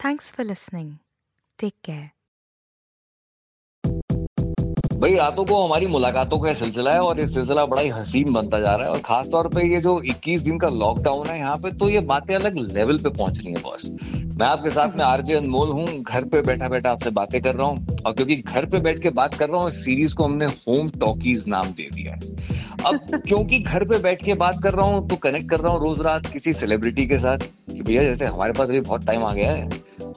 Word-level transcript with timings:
Thanks 0.00 0.30
for 0.30 0.42
listening. 0.44 0.98
Take 1.58 1.82
care. 1.82 2.14
भाई 5.00 5.14
रातों 5.14 5.44
को 5.44 5.62
हमारी 5.64 5.86
मुलाकातों 5.86 6.38
का 6.38 6.52
सिलसिला 6.54 6.92
है 6.92 7.00
और 7.00 7.20
ये 7.20 7.26
सिलसिला 7.26 7.64
बड़ा 7.66 7.82
ही 7.82 7.88
हसीन 7.88 8.32
बनता 8.32 8.58
जा 8.60 8.74
रहा 8.74 8.86
है 8.86 8.90
और 8.90 8.98
खास 8.98 9.28
तौर 9.28 9.46
पे 9.48 9.62
ये 9.68 9.80
जो 9.80 9.94
21 10.02 10.42
दिन 10.42 10.58
का 10.58 10.68
लॉकडाउन 10.68 11.26
है 11.26 11.38
यहाँ 11.38 11.56
पे 11.56 11.70
तो 11.72 11.88
ये 11.88 12.00
बातें 12.10 12.34
अलग 12.34 12.58
लेवल 12.72 12.98
पे 12.98 13.10
पहुँच 13.10 13.38
रही 13.38 13.52
है 13.52 13.62
बॉस 13.62 13.86
मैं 14.40 14.46
आपके 14.46 14.70
साथ 14.70 14.96
में 14.96 15.04
आरजे 15.04 15.34
अनमोल 15.34 15.68
हूँ 15.68 15.86
घर 15.86 16.24
पे 16.24 16.42
बैठा 16.42 16.68
बैठा 16.68 16.90
आपसे 16.90 17.10
बातें 17.10 17.40
कर 17.42 17.54
रहा 17.54 17.66
हूँ 17.66 17.96
और 18.06 18.12
क्योंकि 18.12 18.36
घर 18.36 18.66
पे 18.66 18.78
बैठ 18.78 19.02
के 19.02 19.10
बात 19.10 19.34
कर 19.34 19.48
रहा 19.48 19.60
हूँ 19.60 19.68
इस 19.68 19.84
सीरीज़ 19.84 20.14
को 20.14 20.24
हमने 20.24 20.46
होम 20.46 20.88
टॉकीज 21.00 21.44
नाम 21.48 21.72
दे 21.72 21.88
दिया 21.94 22.12
है। 22.12 22.20
अब 22.86 23.20
क्योंकि 23.26 23.58
घर 23.58 23.84
पे 23.84 23.98
बैठ 23.98 24.24
के 24.24 24.34
बात 24.34 24.62
कर 24.62 24.74
रहा 24.74 24.86
हूँ 24.86 25.08
तो 25.08 25.16
कनेक्ट 25.16 25.50
कर 25.50 25.60
रहा 25.60 25.72
हूँ 25.72 25.80
रोज 25.80 26.00
रात 26.00 26.26
किसी 26.26 26.52
सेलिब्रिटी 26.52 27.06
के 27.06 27.18
साथ 27.18 27.38
कि 27.72 27.82
भैया 27.82 28.02
जैसे 28.02 28.26
हमारे 28.26 28.52
पास 28.52 28.68
अभी 28.68 28.80
बहुत 28.80 29.06
टाइम 29.06 29.24
आ 29.24 29.32
गया 29.32 29.50
है 29.50 29.68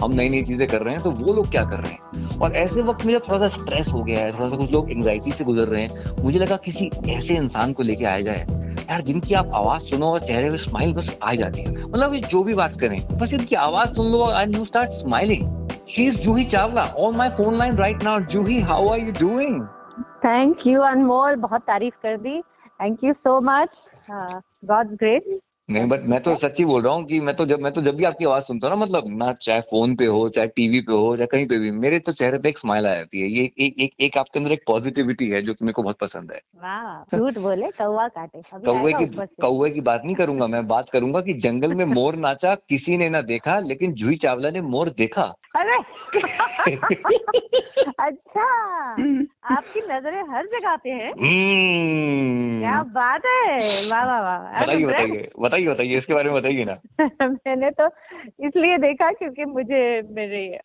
हम 0.02 0.14
नई 0.14 0.30
नई 0.30 0.44
चीज़ें 0.44 0.68
कर 0.68 0.81
रहे 0.81 0.94
हैं 0.94 1.03
तो 1.03 1.12
वो 1.12 1.34
लोग 1.34 1.50
क्या 1.52 1.64
कर 1.64 1.80
रहे 1.80 1.92
हैं? 1.92 2.33
और 2.42 2.56
ऐसे 2.56 2.81
वक्त 2.81 3.06
मुझे 3.06 3.20
थोड़ा 3.20 3.39
सा 3.39 3.48
स्ट्रेस 3.56 3.89
हो 3.94 4.03
गया 4.03 4.19
है 4.19 4.31
थोड़ा 4.34 4.50
सा 4.50 4.57
कुछ 4.57 4.72
लोग 4.72 4.91
एंग्जाइटी 4.91 5.31
से 5.31 5.44
गुजर 5.44 5.68
रहे 5.68 5.81
हैं। 5.81 6.24
मुझे 6.24 6.40
लगा 6.40 6.56
किसी 6.66 6.90
ऐसे 7.09 7.35
इंसान 7.35 7.74
को 7.74 7.84
लेके 7.84 8.06
आया 8.06 8.19
जाए। 8.19 8.46
यार, 8.84 9.02
जिनकी 9.02 9.34
आप 9.34 9.52
आवाज़ 9.56 9.84
सुनो 9.85 10.07
और 10.13 10.19
चेहरे 10.22 10.50
पे 10.50 10.57
स्माइल 10.57 10.94
बस 10.94 11.18
आ 11.24 11.34
जाती 11.34 11.63
है। 11.63 11.84
मतलब 11.84 12.13
ये 12.13 12.19
जो 12.22 12.44
भी 12.44 12.53
बात 12.53 12.80
करें, 12.81 13.00
बस 13.19 13.34
इनकी 13.34 13.56
आवाज़ 13.57 13.94
सुन 13.96 14.12
लो 14.12 14.31
and 14.31 14.56
you 14.56 14.66
start 14.66 14.90
smiling 14.94 15.69
she 15.90 16.06
is 16.07 16.19
Juhi 16.22 16.44
Chawla 16.46 16.84
on 16.97 17.16
my 17.18 17.30
phone 17.38 17.57
line 17.57 17.78
right 17.78 18.03
now 18.03 18.19
Juhi 18.31 18.59
how 18.62 18.88
are 18.90 19.00
you 19.00 19.12
doing 19.19 19.62
thank 20.25 20.68
you 20.68 20.81
Anmol 20.81 21.36
बहुत 21.38 21.62
तारीफ़ 21.68 21.96
कर 22.03 22.18
दी। 22.18 22.40
Thank 22.81 23.03
you 23.03 23.13
so 23.13 23.40
much 23.41 23.90
god's 24.09 24.96
grace 24.96 25.40
नहीं 25.69 25.85
बट 25.88 26.01
मैं 26.03 26.19
तो 26.24 26.35
सच्ची 26.35 26.63
बोल 26.66 26.81
रहा 26.81 26.94
हूँ 26.94 27.06
कि 27.06 27.19
मैं 27.19 27.35
तो 27.35 27.46
जब 27.46 27.59
मैं 27.59 27.72
तो 27.74 27.81
जब 27.81 27.96
भी 27.96 28.03
आपकी 28.03 28.25
आवाज़ 28.25 28.44
सुनता 28.44 28.68
हूँ 28.68 28.75
ना 28.78 28.84
मतलब 28.85 29.03
ना 29.18 29.31
चाहे 29.34 29.62
फ़ोन 29.62 29.96
पे 29.96 30.06
हो 30.06 30.28
चाहे 30.29 30.47
टीवी 30.47 30.81
पे 30.81 30.94
हो 30.94 31.16
चाहे 31.18 31.28
कहीं 31.28 31.46
पे 31.47 31.57
भी 31.59 31.72
मेरे 31.72 32.00
तो 32.00 32.12
चेहरे 32.12 32.38
पे 32.38 32.50
एक 32.50 32.57
स्माइल 32.57 32.88
आ 32.88 32.94
जाती 32.96 33.22
है। 33.22 33.28
ये 33.28 33.44
एक 33.59 33.79
एक 33.79 33.94
एक 34.01 34.18
आपके 34.18 34.40
अंदर 34.40 34.51
एक 34.51 34.63
पॉजिटिविटी 34.68 35.29
है 35.29 35.41
जो 35.41 35.53
कि 35.53 35.66
मेरे 35.66 35.74
को 35.74 35.84
बहुत 35.84 35.97
पसंद 36.00 36.31
है। 36.31 36.40
झूठ 37.13 37.38
बोले 37.38 37.68
कौवा 37.72 38.07
काटे 38.07 38.41
कौवे 38.66 38.94
की 38.94 39.06
कौए 39.06 39.25
कौवे 39.41 39.69
की 39.69 39.81
बात 39.81 40.01
नहीं 40.06 40.16
करूँगा 40.16 40.47
मैं 40.47 40.66
बात 40.68 40.90
करूँगा 40.90 41.22
की 41.22 41.34
जंगल 41.40 41.74
में 41.74 41.85
मोर 41.85 42.16
नाचा 42.16 42.56
किसी 42.69 42.97
ने 42.97 43.09
ना 43.09 43.22
देखा 43.22 43.59
लेकिन 43.59 43.94
जूही 43.94 44.16
चावला 44.18 44.50
ने 44.50 44.62
मोर 44.62 44.90
देखा। 44.97 45.34
अरे! 45.53 45.78
अच्छा 48.00 48.44
आपकी 49.53 49.81
नज़रें 49.81 50.22
हर 50.30 50.46
जगह 50.46 50.75
पे 50.75 50.90
है। 50.90 51.09
हम्म, 51.12 52.59
क्या 52.59 52.81
बात 52.94 53.25
है! 53.25 53.81
वाह 53.84 54.06
वाह 54.06 54.22
वाह 54.22 54.62
बताइए 54.63 54.86
बताइए 54.86 55.28
बताइए 55.40 55.68
बताइए 55.69 55.97
इसके 55.97 56.13
बारे 56.13 56.30
में 56.30 56.40
बताइए 56.42 56.66
ना। 56.66 56.78
मैंने 57.47 57.72
तो 57.72 57.90
इसलिए 58.46 58.78
देखा 58.78 59.12
क्योंकि 59.12 59.46
मुझे 59.46 59.81
मेरे 60.12 60.59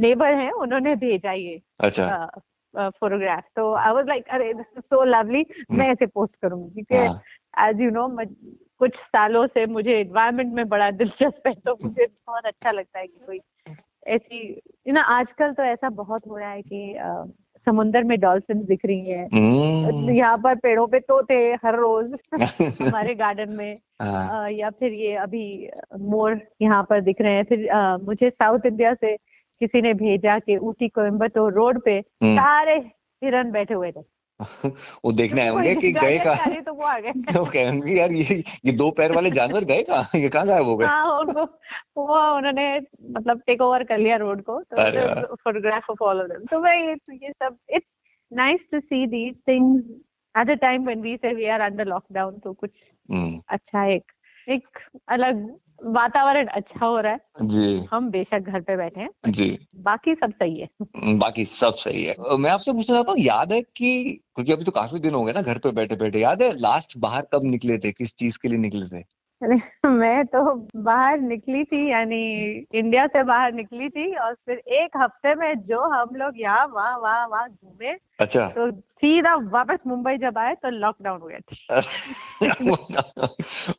नेबर 0.00 0.34
हैं 0.34 0.50
उन्होंने 0.52 0.94
भेजा 0.96 1.32
ये 1.32 1.60
अच्छा। 1.80 2.26
फोटोग्राफ। 2.74 3.44
तो 3.56 3.72
आई 3.74 3.92
वाज 3.92 4.08
लाइक 4.08 4.28
अरे 4.30 4.52
दिस 4.54 4.66
इज़ 4.78 4.84
सो 4.84 5.04
लवली 5.04 5.44
मैं 5.70 5.88
ऐसे 5.88 6.06
पोस्ट 6.06 6.36
करूँगी। 6.36 6.82
क्योंकि 6.82 7.68
एज 7.68 7.80
यू 7.80 7.90
नो 7.90 8.08
कुछ 8.80 8.94
सालों 8.96 9.46
से 9.46 9.66
मुझे 9.66 9.98
एनवायरनमेंट 10.00 10.52
में 10.54 10.68
बड़ा 10.68 10.90
दिलचस्प 10.90 11.46
है 11.46 11.54
तो 11.54 11.76
मुझे 11.84 12.06
बहुत 12.06 12.46
अच्छा 12.46 12.70
लगता 12.70 12.98
है 12.98 13.06
कि 13.06 13.18
कोई 13.26 13.38
ऐसी 14.06 14.48
यू 14.88 14.92
नो 14.94 15.00
आजकल 15.00 15.52
तो 15.52 15.62
ऐसा 15.62 15.88
बहुत 15.88 16.26
हो 16.26 16.36
रहा 16.36 16.50
है 16.50 16.62
कि 16.62 16.92
अ, 16.94 17.24
समुंदर 17.66 18.04
में 18.04 18.18
डॉल्फिन 18.20 18.64
दिख 18.64 18.84
रही 18.86 19.10
हैं। 19.10 19.28
हम्म, 19.32 20.10
यहाँ 20.10 20.38
पर 20.38 20.54
पेड़ों 20.54 20.86
पे 20.88 21.00
तोते 21.00 21.34
हर 21.64 21.76
रोज 21.76 22.14
हमारे 22.82 23.14
गार्डन 23.14 23.50
में 23.50 23.78
हाँ, 24.02 24.44
अ, 24.44 24.48
या 24.48 24.70
फिर 24.70 24.92
ये 24.92 25.14
अभी 25.14 25.68
मोर 26.00 26.40
यहाँ 26.62 26.86
पर 26.90 27.00
दिख 27.00 27.20
रहे 27.20 27.32
हैं। 27.32 27.44
फिर 27.44 27.68
अ, 27.68 27.96
मुझे 27.96 28.30
साउथ 28.30 28.66
इंडिया 28.66 28.94
से 28.94 29.16
किसी 29.60 29.82
ने 29.82 29.94
भेजा 29.94 30.38
कि 30.38 30.56
ऊटी 30.56 30.88
कोयम्बतूर 30.88 31.52
रोड 31.52 31.82
पे 31.84 31.98
हम्म, 31.98 32.36
सारे 32.36 32.76
हिरन 33.22 33.50
बैठे 33.50 33.74
हुए 33.74 33.92
थे। 33.92 34.00
वो 35.04 35.12
देखने 35.12 35.40
आए 35.40 35.48
होंगे 35.48 35.74
कि 35.74 35.92
गए 35.92 36.18
कहाँ? 36.18 36.62
तो 36.62 36.72
वो 36.74 36.84
आ 36.84 36.98
गए। 36.98 37.10
वो 37.38 37.44
कहेंगे 37.44 37.94
यार 37.94 38.12
ये 38.12 38.42
ये 38.64 38.72
दो 38.72 38.90
पैर 38.90 39.12
वाले 39.12 39.30
जानवर 39.30 39.64
गए 39.64 39.82
कहाँ? 39.82 40.20
ये 40.20 40.28
कहाँ 40.28 40.46
गायब 40.46 40.66
हो 40.66 40.76
गए? 40.76 40.86
हाँ 40.86 41.20
वो 41.96 42.36
उन्होंने 42.36 42.66
मतलब 43.10 43.42
टेक 43.46 43.60
ओवर 43.60 43.84
कर 43.84 43.98
लिया 43.98 44.16
रोड 44.16 44.42
को 44.42 44.60
तो 44.72 45.34
photograph 45.36 45.90
of 45.90 46.02
all 46.02 46.20
of 46.20 46.28
them 46.28 46.44
तो 46.46 46.60
मैं 46.60 46.76
ये 46.76 46.94
ये 47.16 47.32
सब 47.32 47.56
it's 47.70 47.92
nice 48.32 48.70
to 48.70 48.80
see 48.80 49.06
these 49.06 49.42
things 49.48 49.90
at 50.34 50.50
a 50.50 50.54
time 50.54 50.84
when 50.84 51.00
we 51.02 51.16
say 51.16 51.34
we 51.34 51.46
are 51.46 51.60
under 51.60 51.86
lockdown 51.86 52.38
तो 52.38 52.52
कुछ 52.52 52.92
हम्म, 53.10 53.40
अच्छा 53.48 53.84
एक 53.86 54.12
एक 54.48 54.78
अलग 55.08 55.46
वातावरण 55.84 56.46
अच्छा 56.46 56.86
हो 56.86 57.00
रहा 57.00 57.12
है। 57.12 57.46
जी। 57.46 57.88
हम 57.90 58.10
बेशक 58.10 58.38
घर 58.38 58.60
पे 58.60 58.76
बैठे 58.76 59.00
हैं 59.00 59.32
जी। 59.32 59.58
बाकी 59.76 60.14
सब 60.14 60.32
सही 60.32 60.60
है। 60.60 60.68
हम्म, 60.82 61.18
बाकी 61.18 61.44
सब 61.44 61.74
सही 61.74 62.04
है। 62.04 62.36
मैं 62.38 62.50
आपसे 62.50 62.72
पूछना 62.72 62.96
चाहता 62.96 63.12
हूँ 63.12 63.20
याद 63.20 63.52
है 63.52 63.62
कि 63.62 64.20
क्योंकि 64.36 64.52
अभी 64.52 64.64
तो 64.64 64.72
काफ़ी 64.72 64.98
दिन 64.98 65.14
हो 65.14 65.24
गए 65.24 65.32
ना 65.32 65.42
घर 65.42 65.58
पे 65.58 65.70
बैठे 65.70 65.96
बैठे 65.96 66.20
याद 66.20 66.42
है 66.42 66.56
लास्ट 66.58 66.98
बाहर 66.98 67.26
कब 67.32 67.44
निकले 67.44 67.78
थे 67.78 67.92
किस 67.92 68.16
चीज़ 68.16 68.38
के 68.42 68.48
लिए 68.48 68.58
निकले 68.58 68.86
थे? 68.86 69.04
मैं 69.42 70.24
तो 70.26 70.54
बाहर 70.76 71.20
निकली 71.20 71.64
थी 71.64 71.90
यानी 71.90 72.16
इंडिया 72.74 73.06
से 73.06 73.22
बाहर 73.24 73.52
निकली 73.52 73.88
थी 73.88 74.14
और 74.14 74.34
फिर 74.46 74.58
एक 74.58 74.96
हफ़्ते 74.96 75.34
में 75.34 75.62
जो 75.62 75.80
हम 75.90 76.14
लोग 76.16 76.40
यहाँ 76.40 76.66
वहाँ 76.66 76.96
वहाँ 76.98 77.26
वहाँ 77.28 77.48
घूमे 77.48 77.96
अच्छा। 78.20 78.46
तो 78.48 78.70
सीधा 79.00 79.34
वापस 79.52 79.82
मुंबई 79.86 80.16
जब 80.18 80.38
आए 80.38 80.54
तो 80.54 80.70
लॉकडाउन 80.70 81.20
हो 81.20 81.26
गया 81.26 81.38
था। 81.40 81.80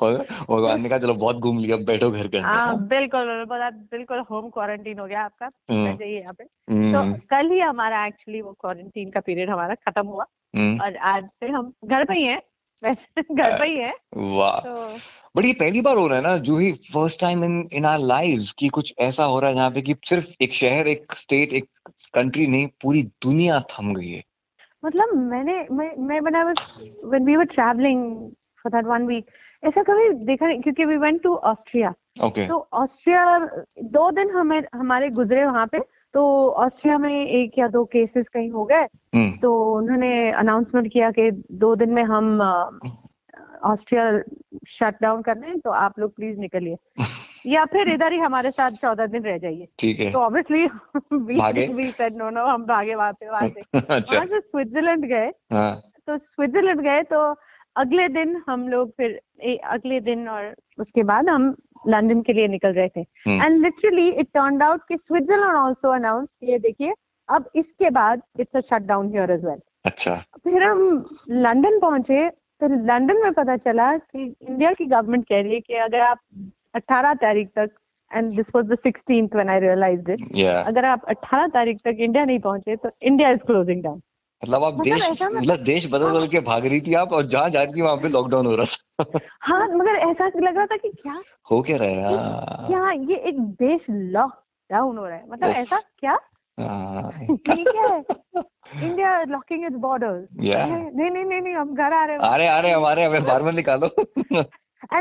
और 0.02 0.18
भगवान 0.50 0.81
ने 0.81 0.90
कहा 0.90 0.98
चलो 1.00 1.13
बहुत 1.13 1.36
घूम 1.38 1.60
लिया 1.60 1.78
बैठो 1.92 2.12
घर 2.12 2.28
के 2.28 2.38
हाँ 2.40 2.78
बिल्कुल 2.88 3.44
बोला 3.50 3.69
बिल्कुल 3.69 4.19
होम 4.31 4.50
क्वारंटीन 4.50 5.00
हो 5.00 5.06
गया 5.08 5.24
आपका 5.24 5.46
हम्म, 5.46 5.96
जाइए 5.98 6.19
यहाँ 6.19 6.34
पे। 6.34 6.44
तो 6.44 6.74
हम्म, 6.74 7.13
कल 7.30 7.50
ही 7.52 7.60
हमारा 7.60 8.06
एक्चुअली 8.06 8.42
वो 8.42 8.52
क्वारंटीन 8.62 9.10
का 9.12 9.19
पीरियड 9.19 9.50
हमारा 9.50 9.75
खत्म 9.88 10.08
हुआ 10.08 10.25
हम्म, 10.56 10.80
और 10.81 10.96
आज 10.98 11.30
से 11.40 11.48
हम 11.48 11.74
घर 11.86 12.06
पे 12.06 12.13
ही 12.13 12.24
हैं 12.25 12.42
घर 12.84 13.58
पे 13.60 13.66
ही 13.68 13.78
हैं। 13.78 13.94
वाह। 14.38 14.60
तो 14.60 14.98
बट 15.36 15.45
ये 15.45 15.54
पहली 15.54 15.81
बार 15.81 15.98
हो 15.98 16.07
रहा 16.07 16.18
है 16.18 16.24
ना 16.24 16.38
जो 16.38 16.57
ही 16.57 16.72
first 16.94 17.19
time 17.22 17.44
in 17.44 17.68
in 17.74 17.86
our 17.86 18.06
lives 18.07 18.51
कि 18.60 18.68
कुछ 18.69 18.94
ऐसा 19.00 19.24
हो 19.24 19.39
रहा 19.39 19.50
है 19.50 19.56
जहाँ 19.56 19.69
पे 19.72 19.81
कि 19.81 19.95
सिर्फ़ 20.06 20.28
एक 20.42 20.54
शहर 20.54 20.88
एक 20.88 21.13
स्टेट 21.18 21.54
एक 21.54 21.68
कंट्री 22.13 22.48
नहीं 22.48 22.68
पूरी 22.81 23.04
दुनिया 23.24 23.60
थम 23.72 23.94
गई 23.94 24.10
है। 24.10 24.24
मतलब 24.86 25.13
मैंने 25.31 25.56
मैं 25.72 25.95
मैं 26.07 26.19
when 26.22 26.36
I 26.36 26.44
was 26.44 26.62
when 27.13 27.25
we 27.30 27.38
were 27.38 27.50
traveling 27.56 28.04
for 28.63 28.72
that 28.72 28.86
one 28.86 29.06
week 29.07 29.25
ऐसा 29.63 29.83
कभी 29.83 30.10
देखा 30.25 30.48
नहीं 30.48 30.62
क्योंकि 30.62 30.86
we 30.86 30.98
went 30.98 31.22
to 31.24 31.36
Austria 31.51 31.94
okay 32.24 32.48
तो 32.48 32.57
ऑस्ट्रिया 32.74 33.38
दो 33.94 34.10
दिन 34.12 34.30
हमें 34.30 34.62
हमारे 34.75 35.10
गुजरे 35.10 35.45
वहाँ 35.45 35.66
पे 35.68 35.80
तो 36.13 36.24
ऑस्ट्रिया 36.63 36.98
में 36.98 37.13
एक 37.25 37.57
या 37.60 37.68
दो 37.68 37.84
केसेस 37.86 38.27
कहीं 38.30 38.50
हो 38.51 38.66
गए। 38.66 38.84
हम्म। 39.16 39.38
तो 39.38 39.54
उन्होंने 39.77 40.31
अनाउंसमेंट 40.31 40.92
किया 40.94 41.12
कि 41.12 41.30
दो 41.63 41.75
दिन 41.75 41.89
में 41.89 42.04
हम 42.04 42.39
अ, 42.44 42.69
ऑस्ट्रिया 43.63 44.22
शट 44.68 44.96
डाउन 45.02 45.22
कर 45.22 45.38
रहे 45.38 45.50
हैं 45.50 45.60
तो 45.60 45.72
आप 45.72 46.00
लोग 46.00 46.16
प्लीज़ 46.16 46.40
निकलिए। 46.40 46.75
या 47.46 47.66
फिर 47.66 47.90
इधर 47.94 48.13
ही 48.13 48.19
हमारे 48.19 48.52
साथ 48.52 48.72
चौदह 48.81 49.06
दिन 49.06 49.24
रह 49.24 49.38
जाइए। 49.38 49.68
ठीक 49.80 50.00
है। 50.00 50.12
तो 50.12 50.19
obviously? 50.19 50.66
We 51.74 51.92
said 51.92 52.18
no 52.18 52.30
no 52.30 52.46
हम 52.46 52.66
भागे 52.66 52.96
वहाँ 52.96 53.13
पे 53.13 53.30
वहाँ 53.30 53.48
से। 53.50 53.62
अच्छा। 53.80 54.16
वहाँ 54.16 54.25
से 54.25 54.40
स्विट्जरलैंड 54.42 55.06
गए। 55.06 55.31
हाँ। 55.52 55.81
तो 56.08 56.18
स्विट्जरलैंड 56.18 56.81
गए 56.81 57.04
तो 57.04 57.19
अगले 57.75 58.08
दिन 58.10 58.42
हम 58.48 58.68
लोग 58.69 58.92
फिर 58.98 59.19
ए, 59.42 59.56
अगले 59.56 60.00
दिन 60.00 60.28
और 60.30 60.56
उसके 60.80 61.04
बाद 61.04 61.30
हम 61.30 61.56
लंदन 61.88 62.22
के 62.22 62.34
लिए 62.34 62.48
निकल 62.48 62.74
रहे 62.74 62.90
थे। 62.90 63.02
And 63.28 63.62
literally 63.62 64.10
it 64.10 64.28
turn 64.34 64.62
out 64.62 64.81
कि 64.88 64.98
स्विट्जरलैंड 64.98 65.56
आल्सो 65.56 65.92
अनाउंस 65.94 66.34
ये 66.44 66.60
देखिए 66.60 66.94
अब 67.30 67.50
इसके 67.56 67.90
बाद 67.90 68.22
it's 68.40 68.56
a 68.56 68.62
shut 68.62 68.81
down 68.88 69.10
here 69.12 69.31
as 69.31 69.46
well 69.46 69.60
अच्छा। 69.86 70.16
फिर 70.44 70.63
हम 70.63 71.06
लंदन 71.30 71.80
पहुँचे 71.80 72.30
तो 72.62 72.68
लंदन 72.68 73.22
में 73.24 73.34
पता 73.34 73.58
चला 73.58 73.98
कि 73.98 74.24
इंडिया 74.42 74.72
की 74.74 74.86
गवर्नमेंट 74.86 75.28
कह 75.28 75.42
रही 75.42 75.54
है 75.54 75.60
कि 75.60 75.74
अगर 75.74 76.00
आप 76.00 76.19
18 76.75 77.16
तारीख 77.22 77.48
तक 77.48 77.69
and 78.12 78.36
this 78.36 78.56
was 78.56 78.66
the 78.66 78.78
16th 78.88 79.36
when 79.36 79.50
I 79.50 79.60
realized 79.60 80.10
it 80.10 80.22
अगर 80.68 80.86
आप 80.86 81.06
18 81.06 81.54
तारीख 81.54 81.78
तक 81.78 81.98
इंडिया 82.00 82.25
नहीं 82.25 82.40
पहुँचे 82.40 82.75
तो 82.75 82.92
इंडिया 83.02 83.30
इज़ 83.30 83.44
क्लोजिंग 83.44 83.84
डाउन 83.84 84.02
मतलब 84.44 84.63
आप 84.63 84.74
मतलब 84.74 85.00
देश 85.00 85.22
मतलब 85.22 85.63
देश 85.63 85.86
बदल 85.86 86.10
बदल 86.10 86.28
के 86.28 86.40
भाग 86.40 86.66
रही 86.66 86.81
थी 86.81 86.94
आप 86.94 87.13
और 87.13 87.25
जहाँ 87.25 87.50
जा 87.50 87.63
रही 87.63 87.74
थी 87.74 87.81
वहाँ 87.81 87.98
पे 87.98 88.10
लॉकडाउन 88.10 88.46
हो 88.46 88.56
रहा 88.56 88.66
था। 88.66 89.19
हाँ 89.42 89.68
मगर 89.68 89.96
ऐसा 89.96 90.31
लग 90.36 90.56
रहा 90.56 90.66
था 90.66 90.78
कि 90.78 90.90
क्या 90.90 91.22
हो 91.52 91.62
क्या 91.62 91.78
रहा 91.78 92.10
हाँ। 92.10 92.68
क्या 92.68 92.92
ये 92.92 93.16
एक 93.16 93.40
देश 93.40 93.86
लॉकडाउन 93.90 94.98
हो 94.98 95.08
रहा 95.08 95.18
है। 95.18 95.24
मतलब 95.30 95.50
ऐसा 95.50 95.80
क्या 96.00 96.19
हाँ, 96.59 97.12
क्या 97.31 97.88
है 97.88 98.03
इंडिया 98.83 99.24
लॉकिंग 99.24 99.65
इट्स 99.65 99.75
बॉर्डर्स 99.75 100.27
नहीं 100.33 101.12
नहीं 101.12 101.25
नहीं 101.25 101.42
नहीं 101.42 101.53
हम 101.56 101.74
घर 101.75 101.94
आ 101.94 102.03
रहे 102.06 102.18
आ 102.18 102.36
रहे 102.36 102.48
आ 102.48 102.59
रहे 102.59 102.71
हमारे 102.71 103.03
हमें 103.03 103.24
बाहर 103.24 103.44
में 103.44 103.51
निकालो 103.51 103.89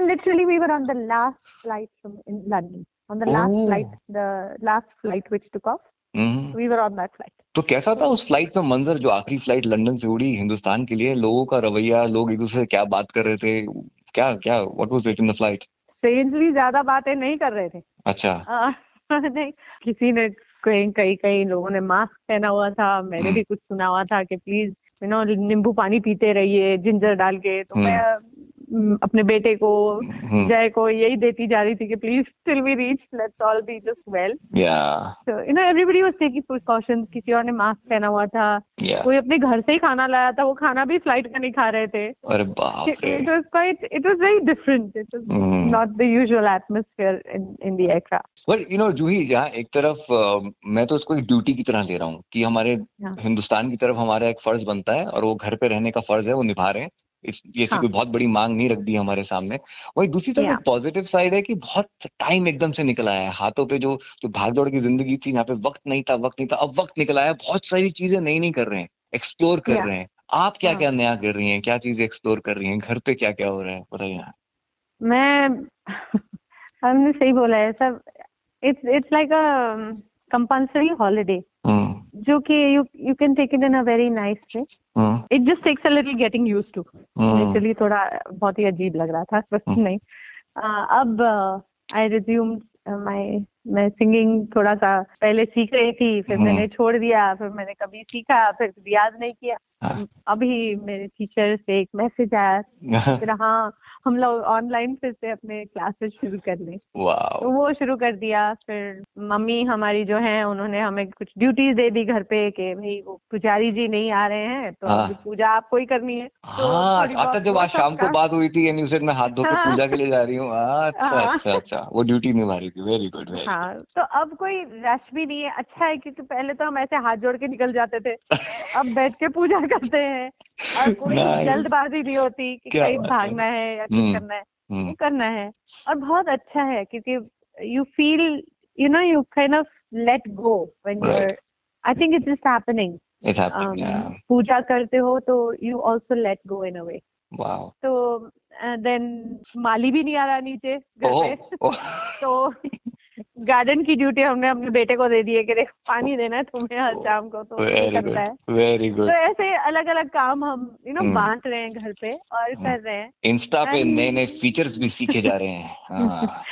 literally 0.03 0.45
we 0.45 0.59
were 0.59 0.71
on 0.73 0.87
the 0.87 0.95
last 0.95 1.53
flight 1.63 1.89
from 2.03 2.17
in 2.27 2.43
London. 2.47 2.87
On 3.11 3.19
the 3.19 3.27
last 3.27 3.51
Oh. 3.51 3.67
flight 3.67 3.95
the 4.09 4.57
last 4.61 4.97
flight 5.01 5.31
which 5.31 5.51
took 5.51 5.67
off 5.67 5.89
hmm, 6.17 6.55
we 6.55 6.69
were 6.69 6.81
on 6.81 7.09
तो 7.55 7.63
कैसा 7.63 7.95
था 7.95 8.07
उस 8.07 8.27
फ़्लाइट 8.27 8.57
में 8.57 8.65
मंजर 8.65 8.99
जो 8.99 9.09
आखिरी 9.09 9.39
फ़्लाइट 9.39 9.67
लंदन 9.67 9.97
से 9.97 10.07
उड़ी 10.07 10.35
हिंदुस्तान 10.37 10.85
के 10.87 10.95
लिए? 10.95 11.15
लोगों 11.15 11.45
का 11.47 11.59
रवैया 11.59 12.05
लोग 12.05 12.33
एक 12.33 12.39
दूसरे 12.39 12.61
से 12.61 12.67
क्या 12.67 12.85
बात 12.85 13.11
कर 13.11 13.25
रहे 13.25 13.37
थे? 13.37 13.67
क्या 14.15 14.35
क्या 14.37 14.61
what 14.63 14.93
was 14.93 15.09
it 15.09 15.21
in 15.21 15.33
the 15.33 15.35
flight 15.35 15.65
strangely 15.93 16.53
ज़्यादा 16.53 16.83
बातें 16.83 17.15
नहीं 17.17 17.39
कर 17.39 17.53
रहे 17.53 17.69
थे। 17.69 17.83
अच्छा। 18.07 18.35
नहीं 19.13 19.53
किसी 19.83 20.13
ने 20.13 20.29
कई 20.65 20.91
कई 20.91 21.17
कई 21.17 21.45
लोगों 21.45 21.71
ने 21.71 21.81
मास्क 21.81 22.21
पहना 22.29 22.49
हुआ 22.49 22.71
था। 22.71 23.03
मैंने 23.03 23.25
हम्म। 23.25 23.35
भी 23.35 23.43
कुछ 23.43 23.59
सुना 23.59 23.87
हुआ 23.87 24.05
था 24.05 24.25
कि 24.25 24.37
प्लीज़ 24.37 24.75
यू 25.03 25.09
नो 25.09 25.25
नींबू 25.25 25.73
पानी 25.73 26.01
पीते 26.01 26.33
रहिए 26.33 26.77
जिंजर 26.77 27.15
डाल 27.15 27.37
के। 27.37 27.65
तो 27.65 27.77
मैं 27.77 27.99
हम्म, 27.99 28.60
अपने 29.03 29.23
बेटे 29.23 29.55
को 29.57 29.71
हम्म, 30.01 30.47
जय 30.49 30.69
को 30.69 30.89
यही 30.89 31.17
देती 31.17 31.47
जा 31.47 31.63
रही 31.63 31.75
थी 31.75 31.89
कि 31.89 31.97
please 31.97 32.31
till 32.47 32.61
we 32.63 32.75
reach 32.75 33.09
let's 33.15 33.43
all 33.43 33.61
be 33.63 33.79
just 33.81 34.03
well 34.09 34.39
या 34.57 34.77
so 35.29 35.39
you 35.45 35.53
know 35.53 35.63
everybody 35.63 36.03
was 36.03 36.19
taking 36.19 36.43
precautions 36.43 37.09
किसी 37.09 37.33
और 37.33 37.45
ने 37.45 37.53
मास्क 37.53 37.89
पहना 37.91 38.07
हुआ 38.07 38.27
था। 38.27 38.61
या 38.83 39.01
कोई 39.05 39.17
अपने 39.17 39.39
घर 39.39 39.61
से 39.61 39.73
ही 39.73 39.79
खाना 39.79 40.07
लाया 40.07 40.33
था 40.33 40.45
वो 40.45 40.55
खाना 40.55 40.85
भी 40.85 40.99
फ़्लाइट 40.99 41.27
का 41.33 41.39
नहीं 41.39 41.53
खा 41.53 41.69
रहे 41.69 41.87
थे। 41.87 42.07
अरे 42.09 42.45
बाप 42.45 42.89
रे। 43.05 43.19
was 43.27 43.47
quite 43.57 43.85
it 43.99 44.07
was 44.07 44.19
very 44.21 44.41
different. 44.41 44.97
It 44.97 45.07
was 45.15 45.25
Hmm. 45.31 45.71
not 45.71 45.97
the 45.97 46.07
usual 46.07 46.47
atmosphere 46.47 47.15
in 47.37 47.45
in 47.69 47.77
the 47.77 47.91
aircraft. 47.97 48.45
But 48.51 48.73
you 48.73 48.79
know 48.79 48.91
Juhi 48.93 49.25
जहाँ 49.27 49.49
एक 49.49 49.69
तरफ़ 49.75 50.13
अ, 50.13 50.51
मैं 50.67 50.87
तो 50.87 50.97
इसको 50.97 51.17
एक 51.17 51.27
ड्यूटी 51.27 51.55
की 51.55 51.63
तरह 51.63 51.83
ले 51.83 51.97
रहा 51.97 52.09
हूँ 52.09 52.23
कि 52.33 52.43
हमारे 52.43 52.75
हाँ। 53.05 53.17
हिंदुस्तान 53.21 53.71
की 53.71 53.77
तरफ़ 53.77 53.97
हमारा 53.97 54.29
एक 54.29 54.41
फ़र्ज़ 54.41 54.65
बनता 54.65 54.93
है 54.93 55.07
और 55.07 55.25
वो 55.25 55.35
घर 55.35 55.57
पे 55.57 55.69
रहने 55.69 55.91
का 55.91 56.01
फ़र्ज़ 56.01 56.29
है 56.29 56.35
वो 56.35 56.43
निभा 56.43 56.71
रहे 56.71 56.83
हैं। 56.83 56.91
ये 57.25 57.67
हाँ। 57.67 57.79
कोई 57.79 57.89
बहुत 57.89 58.09
बड़ी 58.09 58.27
मांग 58.29 58.57
नहीं 58.57 58.69
रख 58.71 58.79
दी 58.81 58.95
हमारे 58.97 59.23
सामने। 59.25 59.59
वही 59.99 60.09
दूसरी 60.09 60.33
तरफ़ 60.35 60.47
Yeah. 60.47 60.57
पॉजिटिव 60.65 61.05
साइड 61.07 61.35
है 61.35 61.41
कि 61.43 61.55
बहुत 61.57 61.89
टाइम 62.21 62.49
एकदम 62.49 62.73
से 62.73 62.83
निकल 62.85 63.09
आया 63.09 63.21
है। 63.23 63.31
हाथों 63.35 63.67
पे 63.67 63.79
जो 63.79 63.97
जो 64.23 64.29
भाग 64.31 64.53
दौड़ 64.55 64.69
की 64.71 64.81
ज़िंदगी 64.81 65.17
थी 65.17 65.33
यहाँ 65.33 65.45
पे 65.45 65.55
वक्त 65.69 65.81
नहीं 65.87 66.03
था 66.03 66.15
वक्त 66.19 66.41
नहीं 66.41 66.49
था 66.53 66.57
अब 66.59 66.79
वक्त 66.81 66.99
निकल 66.99 67.19
आया 67.19 67.33
बहुत 67.43 67.67
सारी 67.67 67.91
चीज़ें 67.93 68.21
नई 68.21 68.39
नहीं 68.39 68.53
कर 68.53 68.69
रहे 68.69 68.81
हैं 68.81 68.89
एक्सप्लोर 69.15 69.61
कर 69.61 69.75
Yeah. 69.75 69.87
रहे 69.87 69.97
हैं। 69.97 70.09
आप 70.35 70.57
क्या 70.61 70.71
हाँ। 70.71 70.79
क्या 70.79 70.91
नया 70.93 71.15
कर 71.17 71.35
रही 71.35 71.49
हैं? 71.51 71.61
क्या 71.63 71.79
चीज़ें 71.79 72.05
एक्सप्लोर 72.05 72.41
कर 72.41 72.57
रही 72.57 72.69
हैं? 72.69 72.79
घर 72.79 72.99
पे 72.99 73.15
क्या 73.15 73.31
क्या 73.33 73.49
हो 73.49 73.63
रहा 73.63 73.75
है? 73.75 73.81
बताइए 73.95 74.21
मैं 75.01 75.49
हमने 76.85 77.13
सही 77.13 77.33
बोला 77.33 77.57
है 77.57 77.73
सब 77.73 78.01
it's 78.63 78.85
it's 78.89 79.13
like 79.13 79.33
a 79.33 79.43
compulsory 80.31 80.89
holiday 81.01 81.41
जो 82.15 82.41
कि 82.41 82.55
you 82.77 82.85
you 82.97 83.15
can 83.15 83.35
take 83.35 83.55
it 83.55 83.65
in 83.65 83.75
a 83.75 83.83
very 83.83 84.11
nice 84.11 84.47
way 84.57 84.65
hmm 84.97 85.23
it 85.33 85.43
just 85.43 85.65
takes 85.65 85.87
a 85.87 85.91
little 85.91 86.15
getting 86.15 86.49
used 86.49 86.75
to 86.75 86.85
hmm 87.19 87.39
initially 87.39 87.75
थोड़ा 87.75 88.21
बहुत 88.33 88.59
ही 88.59 88.65
अजीब 88.65 88.97
लग 88.97 89.11
रहा 89.11 89.25
था 89.25 89.41
पर 89.41 89.61
हम्म। 89.69 89.83
नहीं। 89.83 89.99
आ, 90.57 90.85
अब 91.01 91.23
आई 91.95 92.09
रिज्यूम्ड 92.09 92.63
माय 92.89 93.45
मैं 93.71 93.89
सिंगिंग 93.89 94.47
थोड़ा 94.57 94.75
सा 94.75 95.01
पहले 95.21 95.45
सीख 95.45 95.75
रही 95.75 95.93
थी 95.93 96.21
फिर 96.23 96.37
हम्म। 96.37 96.47
मैंने 96.47 96.67
छोड़ 96.69 96.97
दिया 96.97 97.33
फिर 97.35 97.49
मैंने 97.51 97.75
कभी 97.75 98.03
सीखा 98.03 98.51
फिर 98.51 98.73
रियाज 98.79 99.19
नहीं 99.21 99.33
किया 99.33 99.57
हाँ। 99.83 100.07
अभी 100.27 100.75
मेरे 100.77 101.07
टीचर 101.09 101.55
से 101.57 101.79
एक 101.81 101.89
मैसेज 101.95 102.35
आया 102.35 103.17
फिर 103.17 103.31
हाँ 103.31 103.73
हम 104.05 104.17
लोग 104.17 104.41
ऑनलाइन 104.47 104.95
फिर 104.95 105.13
से 105.13 105.31
अपने 105.31 105.65
क्लासेस 105.65 106.13
शुरू 106.13 106.39
कर 106.39 106.59
लें 106.59 106.77
तो 106.79 107.51
वो 107.51 107.73
शुरू 107.73 107.97
कर 107.97 108.17
दिया 108.17 108.43
फिर 108.67 109.03
मम्मी 109.25 109.63
हमारी 109.65 110.05
जो 110.05 110.17
है 110.17 110.43
उन्होंने 110.45 110.81
हमें 110.81 111.07
कुछ 111.09 111.33
ड्यूटीज़ 111.39 111.77
दे 111.77 111.89
दी 111.91 112.05
घर 112.05 112.23
पे 112.23 112.51
कि 112.51 112.75
भाई 112.75 113.01
वो 113.07 113.21
पुजारी 113.31 113.71
जी 113.73 113.89
नहीं 113.89 114.11
आ 114.13 114.27
रहे 114.27 114.45
हैं 114.45 114.73
तो 114.73 114.87
हाँ। 114.87 115.09
पूजा 115.25 115.49
आपको 115.51 115.77
ही 115.77 115.87
करनी 115.87 116.19
है 116.21 116.27
तो 116.29 116.69
हाँ 116.69 117.07
अच्छा 117.07 117.39
जब 117.39 117.59
आज 117.59 117.69
शाम 117.69 117.97
को 117.97 118.09
बात 118.09 118.33
हुई 118.33 118.49
थी 118.49 118.67
यानी 118.69 118.83
उसे 118.83 118.99
मैं 119.01 119.15
हाथ 119.15 119.29
धो 119.31 119.43
के 119.43 119.55
हाँ। 119.55 119.65
पूजा 119.65 119.87
के 119.87 119.97
लिए 119.97 120.11
जा 120.11 120.23
रही 120.23 120.37
हूँ 120.37 120.51
अच्छा। 120.51 121.21
अच्छा 121.23 121.53
अच्छा 121.53 121.87
वो 121.93 122.03
ड्यूटी 122.03 122.33
निभा 122.33 122.57
रही 122.57 122.71
थी 122.71 122.83
वेरी 122.83 123.09
गुड 123.09 123.31
वेरी 123.31 123.47
हाँ 123.61 123.75
तो 123.97 124.03
अब 124.03 124.35
कोई 124.35 124.65
रश 124.65 125.11
भी 125.15 125.27
नहीं 125.27 125.43
है। 125.43 125.51
अच्छा 125.51 125.85
है 125.85 125.97
क्योंकि 125.97 126.23
पहले 126.23 126.55
तो 126.55 126.65
हम 126.65 126.79
ऐसे 126.79 126.97
हाथ 126.97 127.17
जोड़ 127.17 127.37
के 127.37 127.49
निकल 127.49 127.73
जाते 127.73 128.01
थे। 128.01 128.13
अब 128.77 128.95
बैठ 128.95 129.15
के 129.15 129.29
पूजा 129.29 129.61
करते 129.73 129.99
हैं 129.99 130.31
और 130.79 130.95
कोई 131.03 131.17
जल्दबाजी 131.45 132.03
नहीं 132.03 132.17
होती 132.17 132.57
कि 132.57 132.71
कहीं 132.71 132.99
है। 132.99 133.09
भागना 133.09 133.43
है 133.43 133.77
या 133.77 133.87
कुछ 133.87 133.99
हम्म, 133.99 134.19
करना 134.19 134.35
है। 134.35 134.43
हम्म। 134.71 134.87
वो 134.89 134.93
करना 134.93 135.25
है 135.25 135.53
और 135.89 135.95
बहुत 135.95 136.29
अच्छा 136.29 136.63
है 136.63 136.85
क्योंकि 136.85 137.19
you 137.75 137.85
feel 137.85 138.43
you 138.79 138.89
know 138.89 139.01
you 139.01 139.23
kind 139.23 139.55
of 139.55 139.67
let 139.95 140.23
go 140.29 140.75
when 140.87 140.99
you 141.05 141.13
are 141.13 141.37
I 141.87 141.95
think 141.95 142.15
it's 142.15 142.27
just 142.27 142.47
happening 142.47 142.99
पूजा 144.29 144.61
करते 144.61 144.97
हो 144.97 145.21
तो 145.21 145.55
you 145.63 145.79
also 145.79 146.15
let 146.15 146.39
go 146.47 146.65
in 146.65 146.75
a 146.75 146.83
way 146.83 147.01
तो 147.83 148.19
देन 148.63 149.39
माली 149.57 149.93
भी 149.93 150.03
नहीं 150.05 150.17
आ 150.17 150.25
रहा 150.25 150.41
नीचे 150.41 150.77
घर 150.77 151.11
पे। 151.13 151.37
तो 152.23 152.49
गार्डन 153.45 153.83
की 153.83 153.97
ड्यूटी 153.97 154.23
हमने 154.23 154.49
अपने 154.49 154.71
बेटे 154.71 154.97
को 154.97 155.09
दे 155.09 155.23
दी 155.23 155.35
है 155.37 155.43
कि 155.45 155.55
देख 155.55 155.71
पानी 155.89 156.17
देना 156.17 156.37
है 156.37 156.43
तुम्हें 156.45 156.81
हर 156.81 156.95
शाम 157.01 157.29
को 157.29 157.43
तो 157.45 157.63
वेरी 157.63 157.91
करता 157.93 158.21
है 158.21 158.91
गुड 158.91 159.07
तो 159.07 159.13
ऐसे 159.13 159.53
अलग 159.63 159.87
अलग 159.89 160.09
काम 160.11 160.45
हम 160.45 160.71
यू 160.87 160.95
नो 160.95 161.01
हम्म। 161.01 161.15
बांट 161.15 161.47
रहे 161.47 161.61
हैं 161.61 161.73
घर 161.73 161.93
पे 162.01 162.11
और 162.11 162.53
हम्म। 162.53 162.65
कर 162.65 162.81
रहे 162.81 162.97
हैं 162.97 163.11
इंस्टा 163.25 163.65
पे 163.65 163.83
नए 163.87 164.11
नए 164.11 164.27
फीचर्स 164.41 164.79
भी 164.79 164.89
सीखे 164.91 165.21
जा 165.21 165.37
रहे 165.37 165.49
हैं 165.49 165.77
हाँ 165.91 166.45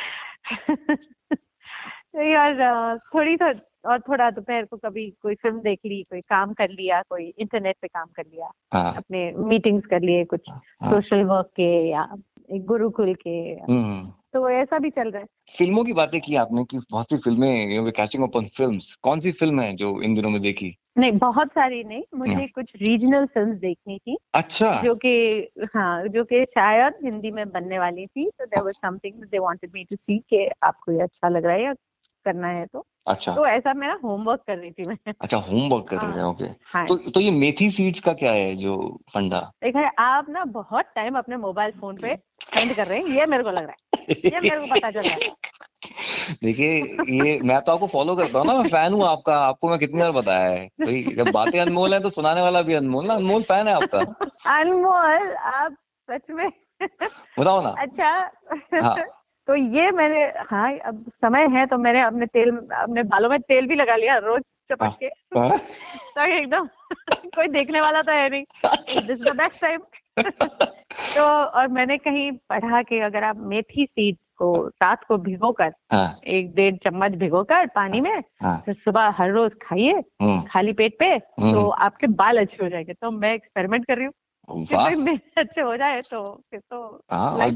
तो 2.08 2.22
यार 2.22 2.98
थोड़ी 3.06 3.36
तो 3.36 3.52
और 3.84 4.00
थोड़ा 4.00 4.30
दोपहर 4.30 4.64
को 4.64 4.76
कभी 4.76 5.08
कोई 5.22 5.34
फ़िल्म 5.34 5.60
देख 5.60 5.78
ली 5.86 6.02
कोई 6.02 6.20
काम 6.20 6.52
कर 6.52 6.70
लिया 6.70 7.00
कोई 7.08 7.24
इंटरनेट 7.38 7.76
पे 7.82 7.88
काम 7.88 8.06
कर 8.16 8.24
लिया 8.24 8.50
हाँ 8.72 8.94
अपने 8.96 9.30
मीटिंग्स 9.44 9.86
कर 9.86 10.00
लिए 10.00 10.24
कुछ 10.24 10.50
हाँ। 10.50 10.90
सोशल 10.90 11.22
वर्क 11.24 11.50
के 11.56 11.70
या 11.88 12.02
गुरुकुल 12.52 13.14
के। 13.14 13.30
हम्म। 13.72 14.12
तो 14.32 14.50
ऐसा 14.50 14.78
भी 14.78 14.90
चल 14.90 15.10
रहा 15.10 15.20
है। 15.20 15.26
फ़िल्मों 15.58 15.84
की 15.84 15.92
बातें 15.92 16.20
की 16.20 16.34
आपने 16.34 16.64
कि 16.64 16.78
बहुत 16.90 17.06
सी 17.06 17.16
फ़िल्में 17.16 17.90
कैचिंग 17.92 18.24
अप 18.24 18.36
ऑन 18.36 18.46
फिल्म्स 18.46 18.94
कौन 18.94 19.20
सी 19.20 19.32
फ़िल्म 19.32 19.60
है 19.60 19.76
जो 19.76 20.02
इन 20.02 20.14
दिनों 20.14 20.30
में 20.30 20.40
देखी? 20.40 20.76
नहीं 20.98 21.12
बहुत 21.12 21.52
सारी 21.52 21.84
नहीं। 21.84 22.02
मुझे। 22.14 22.46
कुछ 22.46 22.72
रीजनल 22.76 23.26
फिल्म्स 23.26 23.56
देखनी 23.56 23.98
थी। 23.98 24.18
अच्छा। 24.34 24.82
जो 24.82 24.94
कि 24.94 25.48
हाँ 25.74 26.08
जो 26.08 26.24
कि 26.24 26.44
शायद 26.44 26.94
हिंदी 27.04 27.30
में 27.30 27.50
बनने 27.50 27.78
वाली 27.78 28.06
थी। 28.06 28.30
तो 28.38 28.46
there 28.46 28.62
was 28.64 28.74
something 28.74 29.14
they 29.14 29.38
wanted 29.38 29.70
me 29.74 29.84
to 29.84 29.96
see 29.96 30.18
कि 30.18 30.48
आपको 30.62 30.92
ये 30.92 31.00
अच्छा 31.00 31.28
लग 31.28 31.44
रहा 31.44 31.54
है 31.54 31.64
या 31.64 31.72
करना 32.24 32.48
है 32.48 32.66
तो। 32.66 32.86
अच्छा। 33.08 33.34
तो 33.34 33.46
ऐसा 33.46 33.74
मेरा 33.74 33.98
होमवर्क 34.04 34.40
कर 34.46 34.58
रही 34.58 34.70
थी 34.70 34.84
मैं। 34.84 34.96
अच्छा 35.20 35.36
होमवर्क 35.36 35.88
कर 35.88 35.96
रहे 35.96 36.06
हैं। 36.06 36.18
हाँ। 36.18 36.28
ओके। 36.30 36.44
हाँ। 36.44 36.86
तो 36.86 36.96
तो 36.96 37.20
ये 37.20 37.30
मेथी 37.30 37.70
सीड्स 37.70 38.00
का 38.00 38.12
क्या 38.12 38.32
है 38.32 38.56
जो 38.56 39.00
फंडा? 39.14 39.52
देखा 39.62 39.80
है 39.80 39.92
आप 39.98 40.28
ना 40.28 40.44
बहुत 40.44 40.84
टाइम 40.96 41.18
अपने 41.18 41.36
मोबाइल 41.36 41.72
फ़ोन 41.80 41.96
पे 41.96 42.14
स्पेंड 42.16 42.74
कर 42.76 42.86
रहे 42.86 42.98
हैं 42.98 43.06
ये 43.06 43.26
मेरे 43.26 43.42
को 43.42 43.50
लग 43.50 43.64
रहा 43.64 43.72
है। 43.72 44.06
ये 44.24 44.40
मेरे 44.40 44.60
को 44.60 44.66
पता 44.66 44.90
चल 44.90 45.00
रहा 45.00 45.14
है। 45.14 45.36
देखिए 46.42 46.70
ये 47.22 47.40
मैं 47.40 47.60
तो 47.60 47.72
आपको 47.72 47.86
फॉलो 47.86 48.16
करता 48.16 48.38
हूँ 48.38 48.46
ना 48.46 48.54
मैं 48.54 48.68
फ़ैन 48.68 48.92
हूँ 48.92 49.04
आपका 49.06 49.36
आपको 49.38 49.68
मैं 49.68 49.78
कितनी 49.78 50.00
बार 50.00 50.12
बताया 50.12 50.50
है। 50.50 50.66
भाई 50.66 51.14
जब 51.16 51.30
बातें 51.30 51.60
अनमोल 51.60 51.94
है 51.94 52.00
तो 52.00 52.10
सुनाने 52.10 52.42
वाला 52.42 52.62
भी 52.62 52.74
अनमोल 52.74 53.06
ना 53.06 53.14
अनमोल 53.14 53.42
फ़ैन 53.42 53.68
है 53.68 53.74
आपका। 53.74 54.00
अनमोल 54.60 55.32
आप 55.32 55.76
सच 56.10 56.30
में 56.30 56.50
बताओ 57.38 57.62
ना। 57.62 57.68
अच्छा। 57.68 58.30
हाँ। 58.82 59.17
तो 59.48 59.54
ये 59.54 59.90
मैंने 59.90 60.22
हाँ 60.50 60.72
अब 60.78 61.04
समय 61.08 61.46
है 61.46 61.66
तो 61.66 61.78
मैंने 61.78 62.00
अपने 62.00 62.26
तेल 62.26 62.50
अपने 62.56 63.02
बालों 63.02 63.28
में 63.30 63.40
तेल 63.40 63.66
भी 63.66 63.74
लगा 63.74 63.96
लिया 63.96 64.16
रोज 64.16 64.42
चपक 64.70 64.96
के। 65.00 65.06
हाँ? 65.38 65.58
ताकि 66.16 66.32
एकदम। 66.32 66.68
कोई 67.36 67.46
देखने 67.48 67.80
वाला 67.80 68.02
तो 68.02 68.12
है 68.12 68.28
नहीं। 68.30 68.44
दिस 69.06 69.20
द 69.20 69.36
बेस्ट 69.36 69.60
टाइम 69.60 69.80
तो 71.16 71.22
और 71.22 71.68
मैंने 71.68 71.96
कहीं 71.98 72.32
पढ़ा 72.32 72.82
कि 72.82 72.98
अगर 72.98 73.24
आप 73.24 73.36
मेथी 73.36 73.86
सीड्स 73.86 74.26
को 74.36 74.66
रात 74.66 75.04
को 75.04 75.16
भिगोकर 75.18 75.72
हाँ, 75.92 76.20
एक 76.26 76.54
डेढ़ 76.54 76.76
चम्मच 76.76 77.12
भिगो 77.12 77.42
कर 77.44 77.66
पानी 77.66 78.00
में 78.00 78.22
हाँ, 78.42 78.62
फिर 78.64 78.74
सुबह 78.74 79.08
हर 79.08 79.30
रोज 79.30 79.54
खाइए 79.62 79.92
हम्म, 79.92 80.42
खाली 80.42 80.72
पेट 80.72 80.98
पे 80.98 81.06
हम्म। 81.06 81.52
तो 81.52 81.68
आपके 81.68 82.06
बाल 82.06 82.38
अच्छे 82.38 82.62
हो 82.62 82.68
जाएँगे। 82.68 82.92
तो 82.92 83.10
मैं 83.10 83.34
एक्सपेरिमेंट 83.34 83.86
कर 83.86 83.96
रही 83.96 84.04
हूँ। 84.04 84.12
अच्छे 84.50 85.60
हो 85.60 85.76
जाए 85.76 86.00
तो 86.00 86.42
फिर 86.50 86.60
तो 86.60 87.00
हाँ 87.12 87.48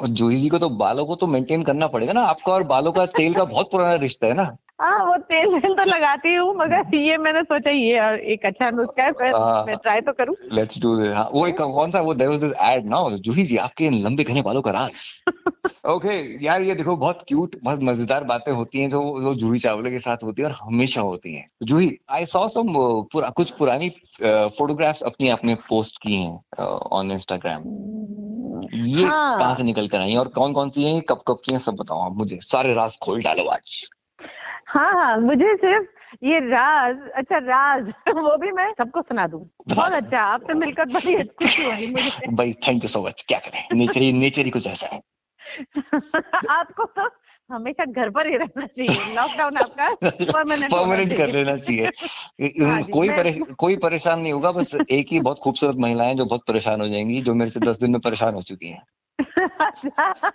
और 0.00 0.06
जूही 0.06 0.40
जी 0.40 0.48
को 0.48 0.58
तो 0.58 0.68
बालों 0.70 1.06
को 1.06 1.16
तो 1.16 1.26
मेंटेन 1.26 1.62
करना 1.62 1.86
पड़ेगा 1.86 2.12
ना। 2.12 2.20
आपका 2.20 2.52
और 2.52 2.62
बालों 2.62 2.92
का 2.92 3.06
तेल 3.06 3.34
का 3.34 3.44
बहुत 3.44 3.70
पुराना 3.72 3.94
रिश्ता 3.94 4.26
है 4.26 4.34
ना। 4.34 4.56
हाँ 4.80 5.04
वो 5.06 5.16
तेल 5.30 5.54
वेल 5.54 5.74
तो 5.74 5.84
लगाती 5.84 6.34
हूँ 6.34 6.54
मगर 6.56 6.94
ये 6.96 7.16
मैंने 7.18 7.42
सोचा 7.42 7.70
ये 7.70 7.98
और 8.00 8.18
एक 8.34 8.46
अच्छा 8.46 8.70
नुस्खा 8.70 9.02
है 9.02 9.12
फिर 9.12 9.34
हाँ। 9.34 9.64
मैं 9.66 9.76
ट्राई 9.76 10.00
तो 10.00 10.12
करूँ। 10.12 10.34
लेट्स 10.52 10.80
डू 10.82 10.96
दिस 10.96 11.12
हाँ 11.14 11.28
वो 11.32 11.46
एक 11.46 11.56
कौन 11.58 11.90
सा 11.90 12.00
वो 12.00 12.14
देयर 12.14 12.30
वाज 12.30 12.40
दिस 12.40 12.52
एड 12.62 12.86
ना 12.86 13.02
जूही 13.16 13.44
जी 13.46 13.56
आपके 13.56 13.84
इन 13.84 14.00
लंबे 14.02 14.24
घने 14.24 14.42
बालों 14.42 14.62
का 14.62 14.70
राज। 14.70 15.12
ओके 15.86 16.44
यार 16.44 16.62
ये 16.62 16.74
देखो 16.74 16.96
बहुत 16.96 17.24
क्यूट 17.28 17.56
बहुत 17.64 17.82
मज़ेदार 17.82 18.24
बातें 18.24 18.52
होती 18.52 18.80
हैं 18.80 18.88
जो 18.90 19.02
जो 19.22 19.34
जूही 19.34 19.58
चावला 19.58 19.90
के 19.90 19.98
साथ 19.98 20.24
होती 20.24 20.42
है 20.42 20.48
और 20.48 20.54
हमेशा 20.62 21.00
होती 21.00 21.34
हैं। 21.34 21.46
जूही 21.62 21.90
आई 22.10 22.26
सॉ 22.26 22.46
सम 22.48 22.72
पुरा, 23.12 23.30
कुछ 23.30 23.50
पुरानी 23.50 23.88
फोटोग्राफ्स 24.22 25.02
अपनी 25.02 25.28
आपने 25.28 25.54
पोस्ट 25.68 25.98
की 26.02 26.14
हैं 26.14 26.64
ऑन 26.92 27.10
इंस्टाग्राम 27.12 27.62
ये 28.74 29.04
हाँ। 29.04 29.38
कहाँ 29.38 29.54
से 29.56 29.62
निकल 29.62 29.88
कर 29.88 30.00
आई 30.00 30.10
हैं 30.10 30.18
और 30.18 30.28
कौन 30.28 30.52
कौन 30.52 30.70
सी 30.70 30.82
हैं 30.82 31.00
कब 31.02 31.22
कब 31.28 31.38
की 31.44 31.52
हैं 31.52 31.60
सब 31.60 31.74
बताओ 31.74 32.00
आप 32.00 32.16
मुझे। 32.16 32.38
सारे 32.42 32.74
राज 32.74 32.98
खोल 33.02 33.22
डालो 33.22 33.44
आज। 33.48 33.86
हाँ 34.70 34.92
हाँ 34.92 35.18
मुझे 35.18 35.56
सिर्फ़ 35.56 35.86
ये 36.22 36.40
राज 36.40 36.98
अच्छा 37.14 37.38
राज 37.38 37.88
वो 38.08 38.36
भी 38.36 38.52
मैं 38.52 38.74
सबको 38.78 39.02
सुना 39.02 39.26
दूँ। 39.26 39.50
बहुत 39.68 39.92
अच्छा 39.92 40.20
आपसे 40.20 40.54
मिलकर 40.54 40.84
बड़ी 40.84 41.24
खुशी 41.24 41.62
हुई 41.62 41.86
मुझे। 41.86 42.26
भाई 42.34 42.52
थैंक 42.52 42.82
यू 42.82 42.88
सो 42.88 43.02
मच 43.02 43.24
क्या 43.28 43.38
करें? 43.38 43.64
नेचर 43.72 44.00
ही 44.00 44.12
नेचर 44.12 44.44
ही 44.44 44.50
कुछ 44.50 44.66
ऐसा 44.66 44.86
है। 44.86 45.00
आपको 46.48 46.84
तो 46.84 47.10
हमेशा 47.50 47.84
घर 47.84 48.10
पर 48.10 48.26
ही 48.26 48.36
रहना 48.36 48.66
चाहिए 48.66 49.14
लॉकडाउन 49.14 49.56
आपका 49.56 49.88
परमानेंट 50.04 50.72
परमानेंट 50.72 51.16
कर 51.16 51.28
लेना 51.28 51.56
चाहिए। 51.56 51.86
हाँ 52.64 52.82
कोई 52.82 53.10
परेश, 53.10 53.38
कोई 53.58 53.76
परेशान 53.76 54.20
नहीं 54.20 54.32
होगा 54.32 54.52
बस 54.52 54.74
एक 54.90 55.06
ही 55.10 55.20
बहुत 55.20 55.38
खूबसूरत 55.38 55.76
महिलाएँ 55.76 56.14
जो 56.14 56.24
बहुत 56.24 56.42
परेशान 56.48 56.80
हो 56.80 56.88
जाएँगी 56.88 57.22
जो 57.22 57.34
मेरे 57.34 57.50
से 57.50 57.60
दस 57.60 57.76
दिन 57.76 57.90
में 57.90 58.00
परेशान 58.00 58.34
हो 58.34 58.42
चुकी 58.42 58.68
हैं। 58.68 58.82
अच्छा। 59.60 60.32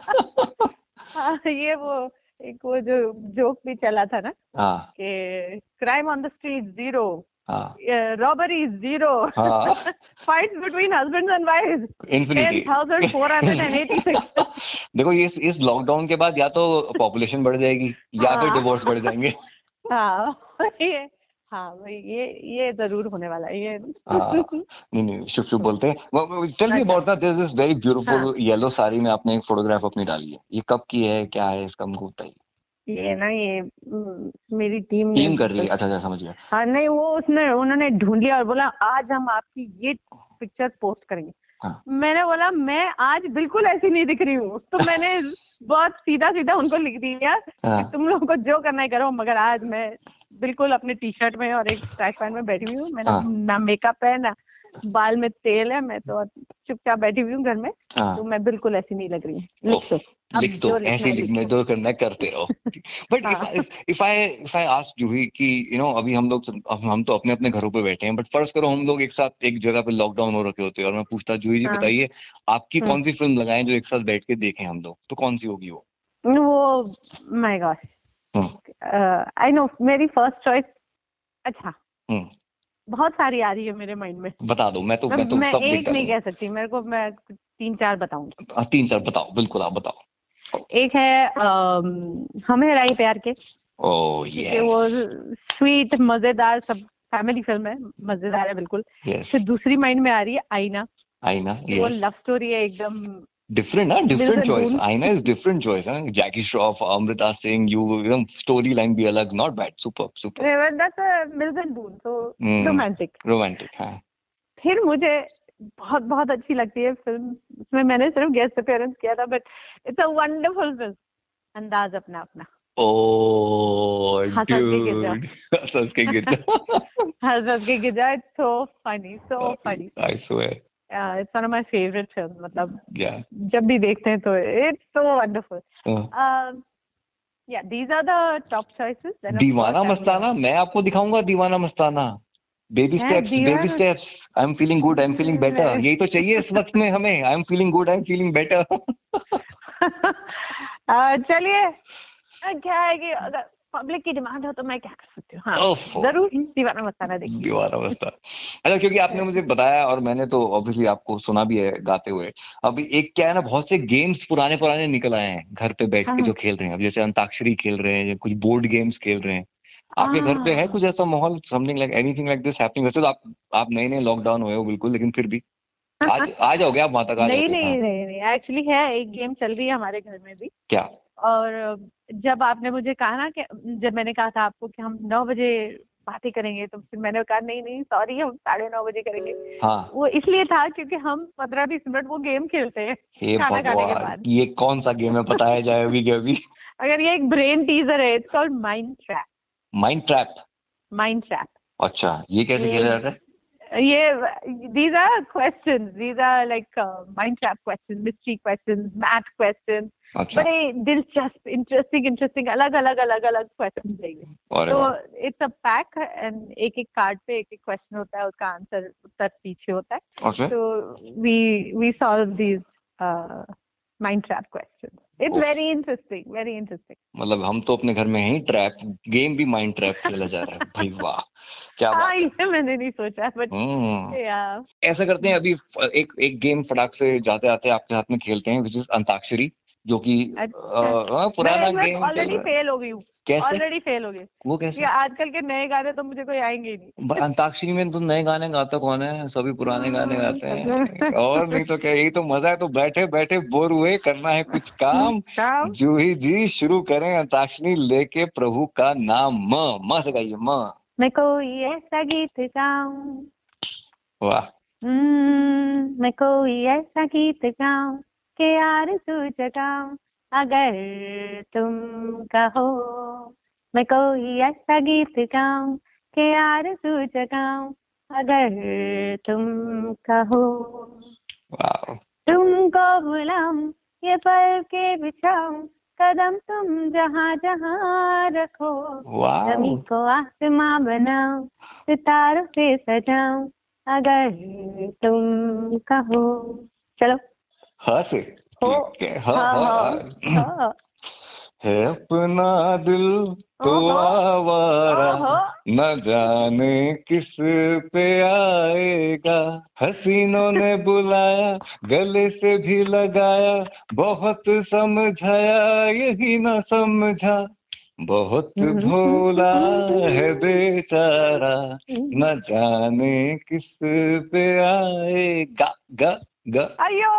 हाँ, 0.97 1.39
ये 1.47 1.75
वो 1.75 2.15
एक 2.39 2.57
वो 2.65 2.79
जो 2.81 2.95
जोक 3.35 3.59
भी 3.65 3.75
चला 3.75 4.05
था 4.05 4.19
ना 4.19 4.31
हाँ। 4.57 4.93
कि 4.99 5.59
crime 5.79 6.07
on 6.09 6.21
the 6.21 6.27
street 6.27 6.63
zero 6.65 7.05
हाँ। 7.49 7.75
रॉबरी 8.19 8.65
ज़ीरो 8.67 9.09
हाँ। 9.37 9.73
Fights 10.25 10.55
between 10.57 10.93
husbands 10.93 11.33
and 11.33 11.45
wifes 11.47 11.87
infinity 12.09 12.61
10486 12.69 14.45
देखो 14.97 15.11
ये 15.11 15.25
इस- 15.49 15.61
लॉकडाउन 15.61 16.07
के 16.07 16.15
बाद 16.23 16.37
या 16.39 16.47
तो 16.57 16.65
पॉपुलेशन 16.99 17.43
बढ़ 17.43 17.57
जाएगी 17.57 17.87
या 18.23 18.35
फिर 18.39 18.49
हाँ। 18.49 18.57
डिवोर्स 18.57 18.83
बढ़ 18.85 18.99
जाएँगे। 18.99 19.33
हाँ 19.91 20.37
ये 20.81 21.07
हाँ 21.51 21.69
भाई 21.77 21.93
ये 21.93 22.25
ये 22.57 22.71
ज़रूर 22.73 23.07
होने 23.07 23.27
वाला 23.27 23.47
है 23.47 23.59
ये 23.59 23.77
हाँ 24.09 24.31
नहीं 24.33 25.03
नहीं 25.03 25.25
शुभ 25.25 25.45
शुभ 25.45 25.61
बोलते 25.67 25.87
हैं। 25.87 25.95
टेल 26.59 26.73
मी 26.73 26.79
अच्छा। 26.81 26.93
About 26.93 27.05
that 27.05 27.19
this 27.19 27.43
is 27.45 27.55
very 27.55 27.75
beautiful 27.75 28.23
हाँ। 28.23 28.33
येलो 28.37 28.69
साड़ी 28.69 28.99
में 28.99 29.11
आपने 29.11 29.35
एक 29.35 29.43
फोटोग्राफ 29.43 29.85
अपनी 29.85 30.05
डाली 30.05 30.31
है। 30.31 30.39
ये 30.51 30.61
कब 30.69 30.83
की 30.89 31.03
है 31.05 31.25
क्या 31.25 31.49
है 31.49 31.63
इसका 31.65 31.85
हमको 31.85 32.07
बताइए। 32.07 32.33
ये 32.87 33.15
ना 33.15 33.29
ये 33.29 33.61
मेरी 34.57 34.79
टीम 34.79 35.13
टीम 35.13 35.35
कर 35.35 35.49
रही 35.51 35.59
है। 35.59 35.67
अच्छा 35.67 35.85
अच्छा 35.85 35.99
समझ 35.99 36.21
गया। 36.23 36.33
हाँ 36.51 36.65
नहीं 36.65 36.87
वो 36.87 37.07
उसने 37.17 37.49
उन्होंने 37.49 37.89
ढूंढ 37.89 38.23
लिया 38.23 38.37
और 38.37 38.43
बोला 38.43 38.65
आज 38.83 39.11
हम 39.11 39.29
आपकी 39.29 39.71
ये 39.87 39.93
पिक्चर 40.39 40.71
पोस्ट 40.81 41.05
करेंगे। 41.05 41.31
हाँ। 41.61 41.81
मैंने 41.87 42.23
बोला 42.23 42.51
मैं 42.51 42.85
आज 42.99 43.25
बिल्कुल 43.25 43.65
ऐसी 43.65 43.89
नहीं 43.89 44.05
दिख 44.05 44.21
रही 44.21 44.33
हूँ। 44.33 44.59
तो 44.71 44.77
मैंने 44.85 45.19
बहुत 45.63 45.91
सीधा 45.91 46.31
सीधा 46.31 46.53
उनको 46.53 46.77
लिख 46.77 46.99
दिया 46.99 47.35
हाँ। 47.65 47.89
तुम 47.91 48.07
लोगों 48.09 48.27
को 48.27 48.35
जो 48.35 48.59
करना 48.59 48.81
है 48.81 48.87
करो 48.87 49.11
मगर 49.11 49.37
आज 49.37 49.63
मैं 49.63 49.89
बिल्कुल 50.41 50.71
अपने 50.71 50.93
टी 50.93 51.11
शर्ट 51.11 51.35
में 51.35 51.53
और 51.53 51.67
एक 51.67 51.79
ट्रैक 51.79 52.19
पैंट 52.19 52.33
में 52.33 52.45
बैठी 52.45 52.65
हुई 52.65 52.75
हूँ 52.75 52.89
मैंने 52.89 53.11
हाँ। 53.11 53.23
ना 53.25 53.59
मेकअप 53.59 53.95
है 54.03 54.17
ना 54.17 54.35
बाल 54.85 55.17
में 55.17 55.29
तेल 55.29 55.71
है 55.71 55.81
मैं 55.81 55.99
तो 55.99 56.25
चुपचाप 56.67 56.99
बैठी 56.99 57.21
हुई 57.21 57.33
हूँ 57.33 57.43
घर 57.43 57.55
में 57.55 57.69
हाँ 57.97 58.17
तो 58.17 58.23
मैं 58.23 58.43
बिल्कुल 58.43 58.75
ऐसी 58.75 58.95
नहीं 58.95 59.09
लग 59.09 59.25
रही 59.25 59.35
हूँ 59.35 59.43
लिख 59.65 59.89
दो 59.89 59.99
लिख 60.39 60.59
दो 60.59 60.77
ऐसे 60.79 61.09
है 61.09 61.15
लिखने 61.15 61.39
लिखो। 61.39 61.49
जो 61.49 61.63
करना 61.63 61.91
करते 61.91 62.29
रहो 62.29 62.47
बट 63.11 63.25
हाँ। 63.25 63.51
If 63.89 64.03
I 64.03 64.25
if 64.25 64.57
I 64.57 64.65
ask 64.65 64.99
Juhi 64.99 65.25
कि 65.25 65.69
यू 65.71 65.77
नो 65.77 65.91
अभी 65.91 66.13
हम 66.13 66.29
लोग 66.29 66.61
हम 66.71 67.03
तो 67.03 67.13
अपने 67.13 67.31
अपने 67.31 67.49
घरों 67.49 67.71
पे 67.71 67.81
बैठे 67.81 68.05
हैं 68.05 68.15
बट 68.15 68.25
फ़र्ज़ 68.25 68.53
करो 68.53 68.67
हम 68.67 68.87
लोग 68.87 69.01
एक 69.01 69.11
साथ 69.11 69.29
एक 69.43 69.59
जगह 69.59 69.81
पे 69.81 69.91
लॉकडाउन 69.91 70.35
हो 70.35 70.43
रखे 70.43 70.63
होते 70.63 70.81
हैं 70.81 70.89
और 70.89 70.95
मैं 70.95 71.03
पूछता 71.03 71.35
जूही 71.35 71.59
जी 71.59 71.65
हाँ। 71.65 71.77
बताइए 71.77 72.09
आपकी 72.49 72.79
हम्म। 72.79 72.89
कौन 72.89 73.03
सी 73.03 73.11
फ़िल्म 73.11 73.37
लगाएँ 73.41 73.63
जो 73.63 73.71
एक 73.71 73.85
साथ 73.85 73.99
बैठ 73.99 74.23
के 74.23 74.35
देखें 74.35 74.65
हम 74.65 74.81
लोग 74.81 74.97
तो 75.09 75.15
कौन 75.15 75.37
सी 75.37 75.47
होगी 75.47 75.69
वो 75.69 75.85
वो 76.25 76.95
माय 77.31 77.59
हम्म। 77.59 78.49
आई 78.81 79.51
नो 79.51 79.67
मेरी 79.81 80.07
फ़र्स्ट 80.07 80.43
चॉइस 80.43 80.65
अच्छा। 81.45 81.73
हम्म। 82.11 82.29
बहुत 82.87 83.15
सारी 83.15 83.41
आ 83.41 83.51
रही 83.51 83.65
है 83.65 83.73
मेरे 83.73 83.95
माइंड 83.95 84.19
में। 84.19 84.31
बता 84.43 84.69
दो 84.71 84.81
मैं 84.81 84.97
तो 84.97 85.09
मैं 85.09 85.27
तो 85.29 85.35
मैं 85.35 85.51
सब 85.51 85.63
एक 85.63 85.89
नहीं 85.89 86.07
कह 86.07 86.19
सकती 86.19 86.49
मेरे 86.49 86.67
को 86.67 86.81
मैं 86.81 87.11
तीन 87.31 87.75
चार 87.75 87.95
बताऊँगी। 87.95 88.63
तीन 88.65 88.87
चार 88.87 88.99
बताओ 88.99 89.31
बिल्कुल 89.31 89.61
आप 89.61 89.73
बताओ। 89.73 90.65
एक 90.71 90.95
है 90.95 91.27
अम, 91.27 92.27
हम 92.47 92.63
राई 92.63 92.93
प्यार 92.93 93.17
के। 93.17 93.31
ओ 93.79 94.23
क्योंकि 94.23 94.59
वो 94.59 94.87
स्वीट 95.35 95.95
मज़ेदार 95.99 96.59
सब 96.59 96.77
फैमिली 97.11 97.41
फ़िल्म 97.41 97.67
है 97.67 97.77
मज़ेदार 98.03 98.47
है 98.47 98.53
बिल्कुल। 98.53 98.83
फिर 99.05 99.43
दूसरी 99.43 99.77
माइंड 99.77 100.01
में 100.01 100.11
आ 100.11 100.21
रही 100.21 100.35
है 100.35 100.41
आईना। 100.51 100.85
आईना 101.23 101.53
वो 101.69 101.87
लव 101.87 102.11
स्टोरी 102.11 102.53
है 102.53 102.61
एकदम 102.63 103.25
डिफरेंट 103.49 103.87
ना 103.87 103.99
different 103.99 104.29
Mills 104.29 104.37
and 104.37 104.47
choice 104.47 104.69
Boone. 104.69 104.79
Aaina 104.81 105.05
is 105.07 105.23
different 105.23 105.63
choice 105.63 105.87
है 105.87 106.11
जैकी 106.11 106.41
श्रॉफ 106.43 106.77
अमृता 106.83 107.31
सिंह 107.31 107.67
यू 107.71 107.99
एकदम 107.99 108.25
स्टोरी 108.39 108.73
लाइन 108.73 108.95
भी 108.95 109.05
अलग 109.05 109.33
not 109.33 109.53
bad 109.53 109.73
super 109.79 110.07
super 110.15 110.69
that's 110.71 111.35
Mills 111.35 111.57
and 111.57 111.71
Boon 111.75 111.93
so 111.97 112.35
Hmm. 112.43 112.65
Romantic 112.67 113.17
romantic 113.27 113.69
हाँ. 113.79 114.01
फिर 114.63 114.81
मुझे 114.83 115.27
बहुत 115.61 116.03
बहुत 116.03 116.31
अच्छी 116.31 116.53
लगती 116.53 116.83
है 116.83 116.93
फ़िल्म। 116.93 117.29
उसमें 117.61 117.83
मैंने 117.83 118.09
सिर्फ़ 118.09 118.31
गेस्ट 118.31 118.59
अपीयरेंस 118.59 118.95
किया 119.01 119.15
था 119.15 119.25
but 119.25 119.43
it's 119.87 120.03
a 120.03 120.07
wonderful 120.07 120.75
film 120.77 120.95
Andaz 121.55 121.95
Apna 121.95 122.19
Apna. 122.19 122.45
Oh, 122.77 124.25
dude. 124.47 125.25
हंस 125.53 125.91
के 125.95 126.05
गिर 126.05 126.25
गिर 127.79 127.99
it's 127.99 128.29
so 128.37 128.65
funny 128.65 129.17
so 129.17 129.53
funny 129.65 129.89
I 130.07 130.17
swear. 130.17 130.51
It's 130.89 131.35
one 131.35 131.43
of 131.43 131.51
my 131.51 131.61
favourite 131.71 132.07
film 132.15 132.43
मतलब 132.45 132.79
Yeah. 132.97 133.21
जब 133.53 133.65
भी 133.67 133.77
देखते 133.79 134.09
हैं 134.09 134.19
तो 134.19 134.35
इट्स 134.37 134.85
सो 134.97 135.03
वंडरफुल 135.15 135.61
या 137.49 137.61
these 137.71 137.91
are 137.91 138.01
the 138.01 138.43
top 138.51 138.65
choices 138.77 139.13
Deewana 139.33 139.83
Mastana 139.83 140.31
मैं 140.33 140.53
आपको 140.57 140.81
दिखाऊँगा 140.81 141.21
Deewana 141.21 141.57
Mastana. 141.57 142.05
Baby 142.71 142.97
steps 142.99 143.33
baby 143.33 143.67
steps 143.67 144.11
I 144.37 144.43
am 144.43 144.53
feeling 144.59 144.81
good 144.81 144.99
I 144.99 145.05
am 145.05 145.13
feeling 145.15 145.39
better 145.39 145.79
यही 145.79 145.95
तो 145.95 146.05
चाहिए 146.07 146.39
इस 146.39 146.51
वक्त 146.53 146.75
में 146.75 146.89
हमें। 146.91 147.21
I 147.21 147.33
am 147.33 147.43
feeling 147.49 147.71
good 147.71 147.89
I 147.89 147.95
am 147.97 148.03
feeling 148.03 148.33
better 148.33 148.63
चलिए 151.23 151.69
क्या 152.43 152.79
है 152.79 152.97
कि 152.97 153.11
अगर 153.11 153.43
पब्लिक 153.75 154.03
की 154.03 154.11
डिमांड 154.13 154.45
हो 154.45 154.51
तो 154.51 154.63
मैं 154.63 154.79
क्या 154.79 154.91
कर 154.91 155.07
सकती 155.07 155.35
हूँ? 155.37 155.43
हाँ 155.45 156.01
ज़रूर 156.03 156.29
दीवाना 156.33 156.83
मस्ताना 156.83 157.17
देखिए। 157.17 157.39
दीवाना 157.39 157.77
मस्ताना 157.79 158.11
अच्छा 158.65 158.77
क्योंकि 158.77 158.97
आपने 158.97 159.21
मुझे 159.21 159.41
बताया 159.43 159.85
और 159.85 159.99
मैंने 159.99 160.25
तो 160.25 160.41
ऑब्वियसली 160.49 160.85
आपको 160.85 161.17
सुना 161.19 161.43
भी 161.43 161.57
है 161.57 161.71
गाते 161.83 162.11
हुए। 162.11 162.31
अभी 162.63 162.87
एक 162.93 163.11
क्या 163.15 163.27
है 163.27 163.33
ना 163.33 163.41
बहुत 163.41 163.69
से 163.69 163.77
गेम्स 163.77 164.25
पुराने 164.25 164.57
पुराने 164.57 164.87
निकल 164.87 165.15
आए 165.15 165.27
हैं 165.27 165.43
घर 165.53 165.73
पे 165.73 165.85
बैठ 165.87 166.05
के 166.05 166.11
हाँ। 166.11 166.21
जो 166.21 166.33
खेल 166.33 166.55
रहे 166.55 166.67
हैं। 166.67 166.75
अब 166.75 166.81
जैसे 166.81 167.01
अंताक्षरी 167.01 167.55
खेल 167.55 167.77
रहे 167.77 167.93
हैं 167.93 168.17
कुछ 168.17 168.31
बोर्ड 168.43 168.65
गेम्स 168.65 168.97
खेल 168.97 169.21
रहे 169.21 169.35
हैं। 169.35 169.45
आपके 169.97 170.19
घर 170.19 170.43
पे 170.43 170.51
है 170.51 170.57
हाँ। 170.57 170.67
कुछ 170.67 170.83
ऐसा 170.83 171.05
माहौल? 171.05 171.39
Something 171.45 171.77
like 171.79 171.91
anything 171.93 172.27
like 172.27 172.41
this 172.41 172.61
happening 172.61 172.85
वैसे 172.85 173.01
तो 173.01 173.07
आप 173.07 173.21
आप 173.55 173.71
नए 173.71 173.87
नए 173.87 173.99
लॉकडाउन 173.99 174.41
हुए 174.41 174.55
हो 174.55 174.63
बिल्कुल 174.65 174.91
लेकिन 174.91 175.11
फिर 175.11 175.27
भी। 175.27 175.41
आज 176.01 176.31
आ 176.41 176.55
जाओगे 176.55 176.79
आप 176.79 176.91
वहाँ 176.91 177.05
तक 177.05 177.19
आ 177.19 177.27
नहीं 177.27 177.47
नहीं 177.49 177.77
नहीं 177.81 178.05
नहीं 178.05 178.21
एक्चुअली 178.33 178.63
है 178.63 178.79
एक 178.95 179.11
गेम 179.11 179.33
चल 179.33 179.55
रही 179.55 179.67
है 179.67 179.73
हमारे 179.73 180.01
घर 180.01 180.19
में 180.23 180.35
भी। 180.35 180.49
क्या? 180.69 180.89
और 181.17 181.77
जब 182.13 182.43
आपने 182.43 182.71
मुझे 182.71 182.93
कहा 182.93 183.17
ना 183.17 183.29
कि 183.29 183.43
जब 183.65 183.93
मैंने 183.93 184.13
कहा 184.13 184.29
था 184.29 184.41
आपको 184.41 184.67
कि 184.67 184.81
हम 184.81 184.97
नौ 185.01 185.25
बजे 185.25 185.79
बातें 186.07 186.31
करेंगे 186.31 186.67
तो 186.67 186.77
फिर 186.77 186.99
मैंने 186.99 187.23
कहा 187.23 187.39
नहीं 187.39 187.63
नहीं 187.63 187.83
सॉरी 187.83 188.19
हम 188.19 188.35
साढ़े 188.35 188.69
नौ 188.69 188.83
बजे 188.83 189.01
करेंगे। 189.01 189.59
हाँ। 189.63 189.91
वो 189.93 190.07
इसलिए 190.07 190.45
था 190.45 190.67
क्योंकि 190.69 190.95
हम 190.95 191.25
पंद्रह 191.37 191.65
बीस 191.65 191.81
मिनट 191.87 192.07
वो 192.07 192.17
गेम 192.17 192.47
खेलते 192.47 192.81
हैं 192.81 192.95
खाना 193.39 193.61
खाने 193.61 193.85
के 193.85 193.93
बाद। 193.93 194.23
ये 194.27 194.45
कौन 194.45 194.81
सा 194.81 194.91
गेम 194.91 195.17
है 195.17 195.23
बताया 195.23 195.61
जाए 195.61 195.83
अभी 195.83 196.03
के 196.03 196.11
अभी? 196.11 196.37
अगर 196.79 197.01
ये 197.01 197.13
एक 197.13 197.29
ब्रेन 197.29 197.65
टीजर 197.65 198.01
है 198.01 198.15
it's 198.15 198.29
called 198.29 198.53
mind 198.53 198.95
trap 199.05 199.25
mind 199.75 200.05
trap 200.07 200.35
mind 200.93 201.23
trap 201.23 201.47
अच्छा 201.79 202.23
ये 202.31 202.43
कैसे 202.45 202.71
खेला 202.71 202.87
जाता 202.87 203.09
है? 203.09 203.19
ये 203.73 204.13
these 204.73 204.93
are 204.93 205.25
questions 205.25 205.93
these 205.97 206.19
are 206.19 206.45
like 206.45 206.77
uh, 206.77 207.03
mind 207.17 207.37
trap 207.39 207.57
questions 207.63 208.03
mystery 208.03 208.37
questions 208.37 208.91
math 208.95 209.31
questions 209.37 209.89
अच्छा। 210.15 210.41
बड़े 210.41 210.71
दिलचस्प 210.85 211.47
इंटरेस्टिंग 211.47 212.05
इंटरेस्टिंग 212.05 212.47
अलग 212.47 212.73
अलग 212.75 212.97
अलग 212.97 213.23
अलग 213.25 213.47
क्वेश्चन 213.47 213.95
चाहिए 213.95 214.71
तो 214.71 214.77
इट्स 215.27 215.43
अ 215.43 215.47
पैक 215.67 215.97
एंड 215.99 216.51
एक 216.57 216.77
एक 216.79 216.87
कार्ड 216.95 217.19
पे 217.27 217.39
एक 217.39 217.47
एक 217.53 217.59
क्वेश्चन 217.65 217.97
होता 217.97 218.19
है 218.19 218.27
उसका 218.27 218.47
आंसर 218.47 218.91
उत्तर 219.05 219.27
पीछे 219.43 219.71
होता 219.71 219.95
है। 219.95 220.29
ओके 220.29 220.47
तो 220.49 221.21
we 221.21 221.71
we 221.77 221.91
solve 221.93 222.33
these 222.35 222.61
mind 223.99 224.23
trap 224.23 224.43
questions 224.51 224.99
it's. 225.19 225.37
Very 225.37 225.67
interesting 225.71 226.23
very 226.27 226.55
interesting 226.57 227.21
मतलब 227.21 227.43
हम 227.43 227.61
तो 227.61 227.75
अपने 227.77 227.93
घर 227.93 228.07
में 228.07 228.25
ही 228.25 228.39
ट्रैप 228.47 228.77
गेम 229.09 229.35
भी 229.37 229.45
माइंड 229.47 229.75
ट्रैप 229.75 229.95
खेला 230.07 230.25
जा 230.25 230.41
रहा 230.41 230.55
है। 230.55 230.65
भाई 230.75 230.89
वाह 231.01 231.19
क्या 231.77 231.91
बात 231.91 232.01
हाँ 232.01 232.13
है। 232.13 232.21
ये 232.21 232.45
मैंने 232.45 232.75
नहीं 232.77 232.91
सोचा 232.91 233.31
बट 233.37 233.53
हम्म। 233.53 234.15
या 234.17 234.63
ऐसा 234.83 235.05
करते 235.05 235.27
हैं 235.27 235.35
अभी 235.35 235.55
एक 235.93 236.13
एक 236.19 236.39
गेम 236.39 236.63
फटाक 236.63 236.93
से 236.93 237.19
जाते 237.21 237.47
आते 237.47 237.69
आपके 237.69 237.95
साथ 237.95 238.11
में 238.11 238.19
खेलते 238.19 238.51
हैं 238.51 238.61
विच 238.61 238.77
इज़ 238.77 238.87
अंताक्षरी। 238.93 239.51
जो 239.85 239.97
कि 239.99 240.15
अच्छा। 240.37 240.57
हाँ, 241.11 241.27
पुराना 241.29 241.69
गेम 241.71 242.03
ऑलरेडी 242.03 242.37
फेल 242.39 242.69
हो। 242.69 242.77
गई 242.77 242.89
हूँ। 242.89 243.01
कैसे? 243.27 243.45
ऑलरेडी 243.47 243.79
फेल 243.79 244.05
हो 244.05 244.11
गई 244.11 244.25
वो 244.45 244.57
कैसे? 244.57 244.79
ये 244.79 244.85
आजकल 244.87 245.29
के 245.29 245.41
नए 245.41 245.67
गाने 245.67 245.91
तो 245.91 246.03
मुझे 246.03 246.23
कोई 246.23 246.37
आएँगे 246.39 246.69
ही 246.71 246.77
नहीं। 246.77 246.91
अंताक्षरी 247.17 247.73
में 247.73 247.89
तो 247.91 247.99
नए 247.99 248.23
गाने 248.23 248.49
गाता 248.49 248.77
कौन 248.77 249.01
है? 249.01 249.27
सभी 249.27 249.51
पुराने 249.53 249.91
गाने 249.91 250.15
गाते 250.15 250.47
हैं। 250.47 251.11
और 251.15 251.47
नहीं 251.47 251.65
तो 251.65 251.77
क्या 251.77 251.91
यही 251.91 252.09
तो 252.09 252.23
मज़ा 252.23 252.49
है 252.49 252.57
तो 252.57 252.67
बैठे 252.67 253.05
बैठे 253.07 253.39
बोर 253.49 253.71
हुए 253.71 253.97
करना 253.97 254.29
है 254.29 254.43
कुछ 254.45 254.69
काम। 254.83 255.21
जूही 255.73 256.13
जी 256.15 256.47
शुरू 256.49 256.81
करें 256.81 257.13
अंताक्षरी 257.17 257.75
लेके 257.87 258.25
प्रभु 258.31 258.65
का 258.77 258.93
नाम 258.93 259.39
म 259.49 259.63
म 259.87 260.01
से 260.01 260.11
गाइए 260.11 260.35
म। 260.39 260.71
मैं 260.99 261.09
कोई 261.11 261.51
ऐसा 261.65 262.01
गीत 262.03 262.39
गाऊं। 262.57 263.25
वाह। 264.21 264.49
हम्म, 264.81 265.95
मैं 266.01 266.11
कोई 266.13 266.61
ऐसा 266.69 267.03
गीत 267.05 267.45
गाऊं 267.45 267.97
के 268.37 268.57
आरज़ू 268.57 269.29
जगाऊं 269.29 269.95
अगर 270.31 270.71
तुम 271.53 271.73
कहो। 272.35 272.67
मैं 273.75 273.85
कोई 273.85 274.37
ऐसा 274.39 274.79
गीत 274.79 275.19
गाऊं 275.33 275.75
के 276.13 276.33
आरज़ू 276.33 277.05
जगाऊं 277.05 277.73
अगर 278.11 278.49
तुम 279.25 279.45
कहो। 280.09 280.43
तुमको 282.27 282.87
बुलाऊं 283.01 283.71
ये 284.03 284.17
पल 284.17 284.61
के 284.71 284.95
बिछाऊं 284.97 285.61
कदम 285.99 286.37
तुम 286.49 286.89
जहाँ 286.91 287.35
जहाँ 287.35 288.29
रखो। 288.29 288.71
जमी 289.47 289.75
को 289.89 290.03
आसमां 290.05 290.83
बनाऊँ 290.83 291.47
सितारों 291.89 292.45
से 292.45 292.75
सजाऊं 292.77 293.47
अगर 293.87 294.29
तुम 295.03 295.77
कहो। 295.91 296.23
चलो। 296.97 297.17
ह। 297.85 298.01
से 298.03 298.21
ठीक 298.61 299.01
है 299.01 299.17
ह 299.19 299.31
हाँ, 299.31 299.99
ह 300.27 300.35
हाँ, 300.35 300.73
अपना 301.65 302.77
दिल 302.77 303.05
तो 303.63 303.73
आवारा 303.89 305.11
न 305.69 306.01
जाने 306.01 306.93
किस 307.07 307.31
पे 307.93 308.05
आएगा। 308.21 309.37
हसीनों 309.81 310.51
ने 310.51 310.75
बुलाया 310.77 311.57
गले 311.85 312.29
से 312.29 312.57
भी 312.57 312.83
लगाया 312.85 313.55
बहुत 313.93 314.43
समझाया 314.69 315.85
यही 315.91 316.37
न 316.39 316.59
समझा। 316.61 317.37
बहुत 318.01 318.53
हम्म, 318.59 318.79
भोला 318.81 319.51
हम्म, 319.53 320.07
है 320.07 320.33
बेचारा 320.35 321.55
हम्म। 321.91 322.13
न 322.15 322.35
जाने 322.39 323.15
किस 323.49 323.71
पे 323.83 324.45
आएगा। 324.59 325.73
ग। 325.93 326.15
ग। 326.45 326.57
अयो! 326.57 327.11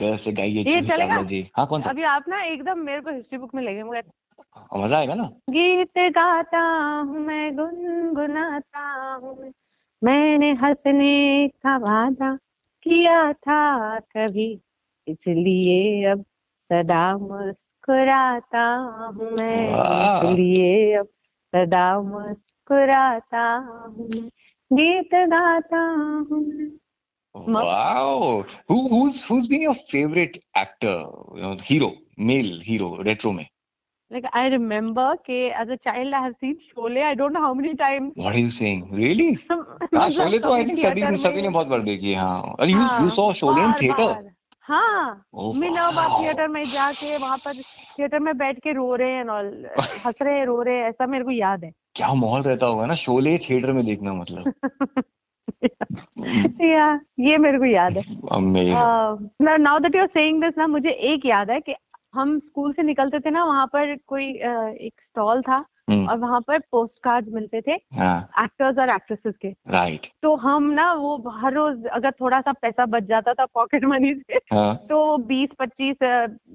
ग 0.00 0.16
से 0.16 0.32
गाइए 0.32 0.62
ये 0.64 0.80
चलेगा? 0.80 1.22
जी। 1.22 1.50
हाँ 1.56 1.66
कौन 1.66 1.82
सा? 1.82 1.90
अभी 1.90 2.02
आप 2.02 2.24
ना 2.28 2.42
एकदम 2.42 2.78
मेरे 2.78 3.00
को 3.00 3.10
हिस्ट्री 3.10 3.38
बुक 3.38 3.54
में 3.54 3.62
लगे 3.62 3.82
मज़ा 3.82 4.98
आएगा 4.98 5.14
ना? 5.14 5.30
गीत 5.50 5.98
गाता 6.14 6.60
हूँ 6.60 7.20
मैं 7.20 7.56
गुनगुनाता 7.56 8.86
हूँ। 9.22 9.52
मैंने 10.02 10.52
हंसने 10.52 11.48
का 11.48 11.76
वादा 11.76 12.34
किया 12.82 13.32
था 13.32 13.98
कभी 13.98 14.50
इसलिए 15.06 16.04
अब 16.10 16.24
सदा 16.70 17.16
मुस्कुराता 17.18 18.64
हूँ 19.16 19.30
मैं। 19.30 19.66
इसलिए 19.68 20.94
अब 20.94 21.06
सदा 21.52 22.00
मुस्कुराता 22.00 23.44
हूँ 23.56 24.08
गीत 24.70 25.14
गाता 25.14 25.80
हूँ 26.30 26.44
Wow. 27.46 28.44
Who 28.68 28.88
who's 28.88 29.22
who's 29.24 29.46
been 29.46 29.62
your 29.62 29.74
favorite 29.92 30.42
actor, 30.54 30.96
you 31.34 31.42
know, 31.42 31.56
hero, 31.56 31.92
male 32.16 32.60
hero, 32.60 32.96
retro 33.02 33.32
में? 33.32 33.46
like 34.10 34.26
I 34.32 34.48
remember 34.48 35.06
कि 35.26 35.52
as 35.54 35.68
a 35.68 35.76
child 35.76 36.14
I 36.14 36.20
have 36.26 36.34
seen 36.40 36.56
Sholay 36.66 37.02
I 37.02 37.14
don't 37.14 37.32
know 37.32 37.42
how 37.42 37.52
many 37.54 37.74
times 37.76 38.12
What 38.16 38.34
are 38.34 38.38
you 38.38 38.50
saying? 38.50 38.90
Really? 38.92 39.36
हाँ, 39.50 39.58
मतलब 39.84 40.10
शोले 40.12 40.38
तो 40.38 40.52
I 40.52 40.64
think 40.64 40.78
सभी 40.78 41.16
सभी 41.22 41.42
ने 41.42 41.48
बहुत 41.48 41.66
बार 41.66 41.80
देखी 41.82 42.12
है 42.12 42.18
हाँ 42.20 42.40
और 42.42 42.66
you 42.66 42.76
you 42.76 43.08
हाँ, 43.08 43.10
saw 43.18 43.32
शोले 43.40 43.62
in 43.62 43.72
बार- 43.72 43.80
theater? 43.80 44.32
हाँ 44.60 45.24
Oh, 45.34 45.52
मिनोबा 45.54 46.06
wow. 46.06 46.20
थिएटर 46.22 46.48
में 46.48 46.64
जाके 46.72 47.16
वहाँ 47.16 47.36
पर 47.44 47.62
थिएटर 47.98 48.18
में 48.20 48.36
बैठ 48.38 48.58
के 48.64 48.72
रो 48.72 48.94
रहे 48.94 49.12
हैं 49.12 49.24
और 49.24 49.44
हंस 50.06 50.22
रहे 50.22 50.38
हैं 50.38 50.46
रो 50.46 50.60
रहे 50.62 50.76
हैं 50.78 50.84
ऐसा 50.88 51.06
मेरे 51.06 51.24
को 51.24 51.30
याद 51.30 51.64
है 51.64 51.72
क्या 51.94 52.12
माहौल 52.14 52.42
रहता 52.42 52.66
होगा 52.66 52.86
ना 52.86 52.94
शोले 52.94 53.36
थिएटर 53.48 53.72
में 53.72 53.84
देखना 53.86 54.12
मतलब 54.14 54.52
या 56.60 57.00
ये 57.20 57.38
मेरे 57.38 57.58
को 57.58 57.64
याद 57.64 57.98
है। 57.98 58.02
Now 59.58 59.78
that 59.78 59.94
you 59.94 60.00
are 60.00 60.06
saying 60.06 60.42
this 60.42 60.58
ना 60.58 60.66
मुझे 60.66 60.90
एक 60.90 61.26
याद 61.26 61.50
है 61.50 61.60
कि 61.60 61.74
हम 62.14 62.38
स्कूल 62.38 62.72
से 62.72 62.82
निकलते 62.82 63.20
थे 63.20 63.30
ना 63.30 63.44
वहाँ 63.44 63.66
पर 63.66 63.96
कोई 64.06 64.32
अ, 64.32 64.68
एक 64.80 64.92
स्टॉल 65.00 65.42
था 65.42 65.64
हम्म, 65.90 66.08
और 66.08 66.18
वहाँ 66.18 66.40
पर 66.40 66.58
पोस्ट 66.58 67.02
कार्ड 67.02 67.28
मिलते 67.28 67.60
थे 67.60 67.72
हाँ। 67.72 68.30
एक्टर्स 68.44 68.78
और 68.78 68.88
एक्ट्रेसेस 68.90 69.36
के। 69.36 69.48
Right 69.48 70.00
right. 70.00 70.12
तो 70.22 70.34
हम 70.36 70.62
ना 70.62 70.92
वो 70.92 71.30
हर 71.30 71.52
रोज 71.52 71.86
अगर 71.86 72.10
थोड़ा 72.10 72.40
सा 72.40 72.52
पैसा 72.52 72.86
बच 72.86 73.02
जाता 73.02 73.34
था 73.34 73.44
पॉकेट 73.46 73.84
मनी 73.84 74.14
से 74.14 74.34
हाँ। 74.34 74.74
तो 74.76 75.18
बीस 75.18 75.50
पच्चीस 75.58 75.96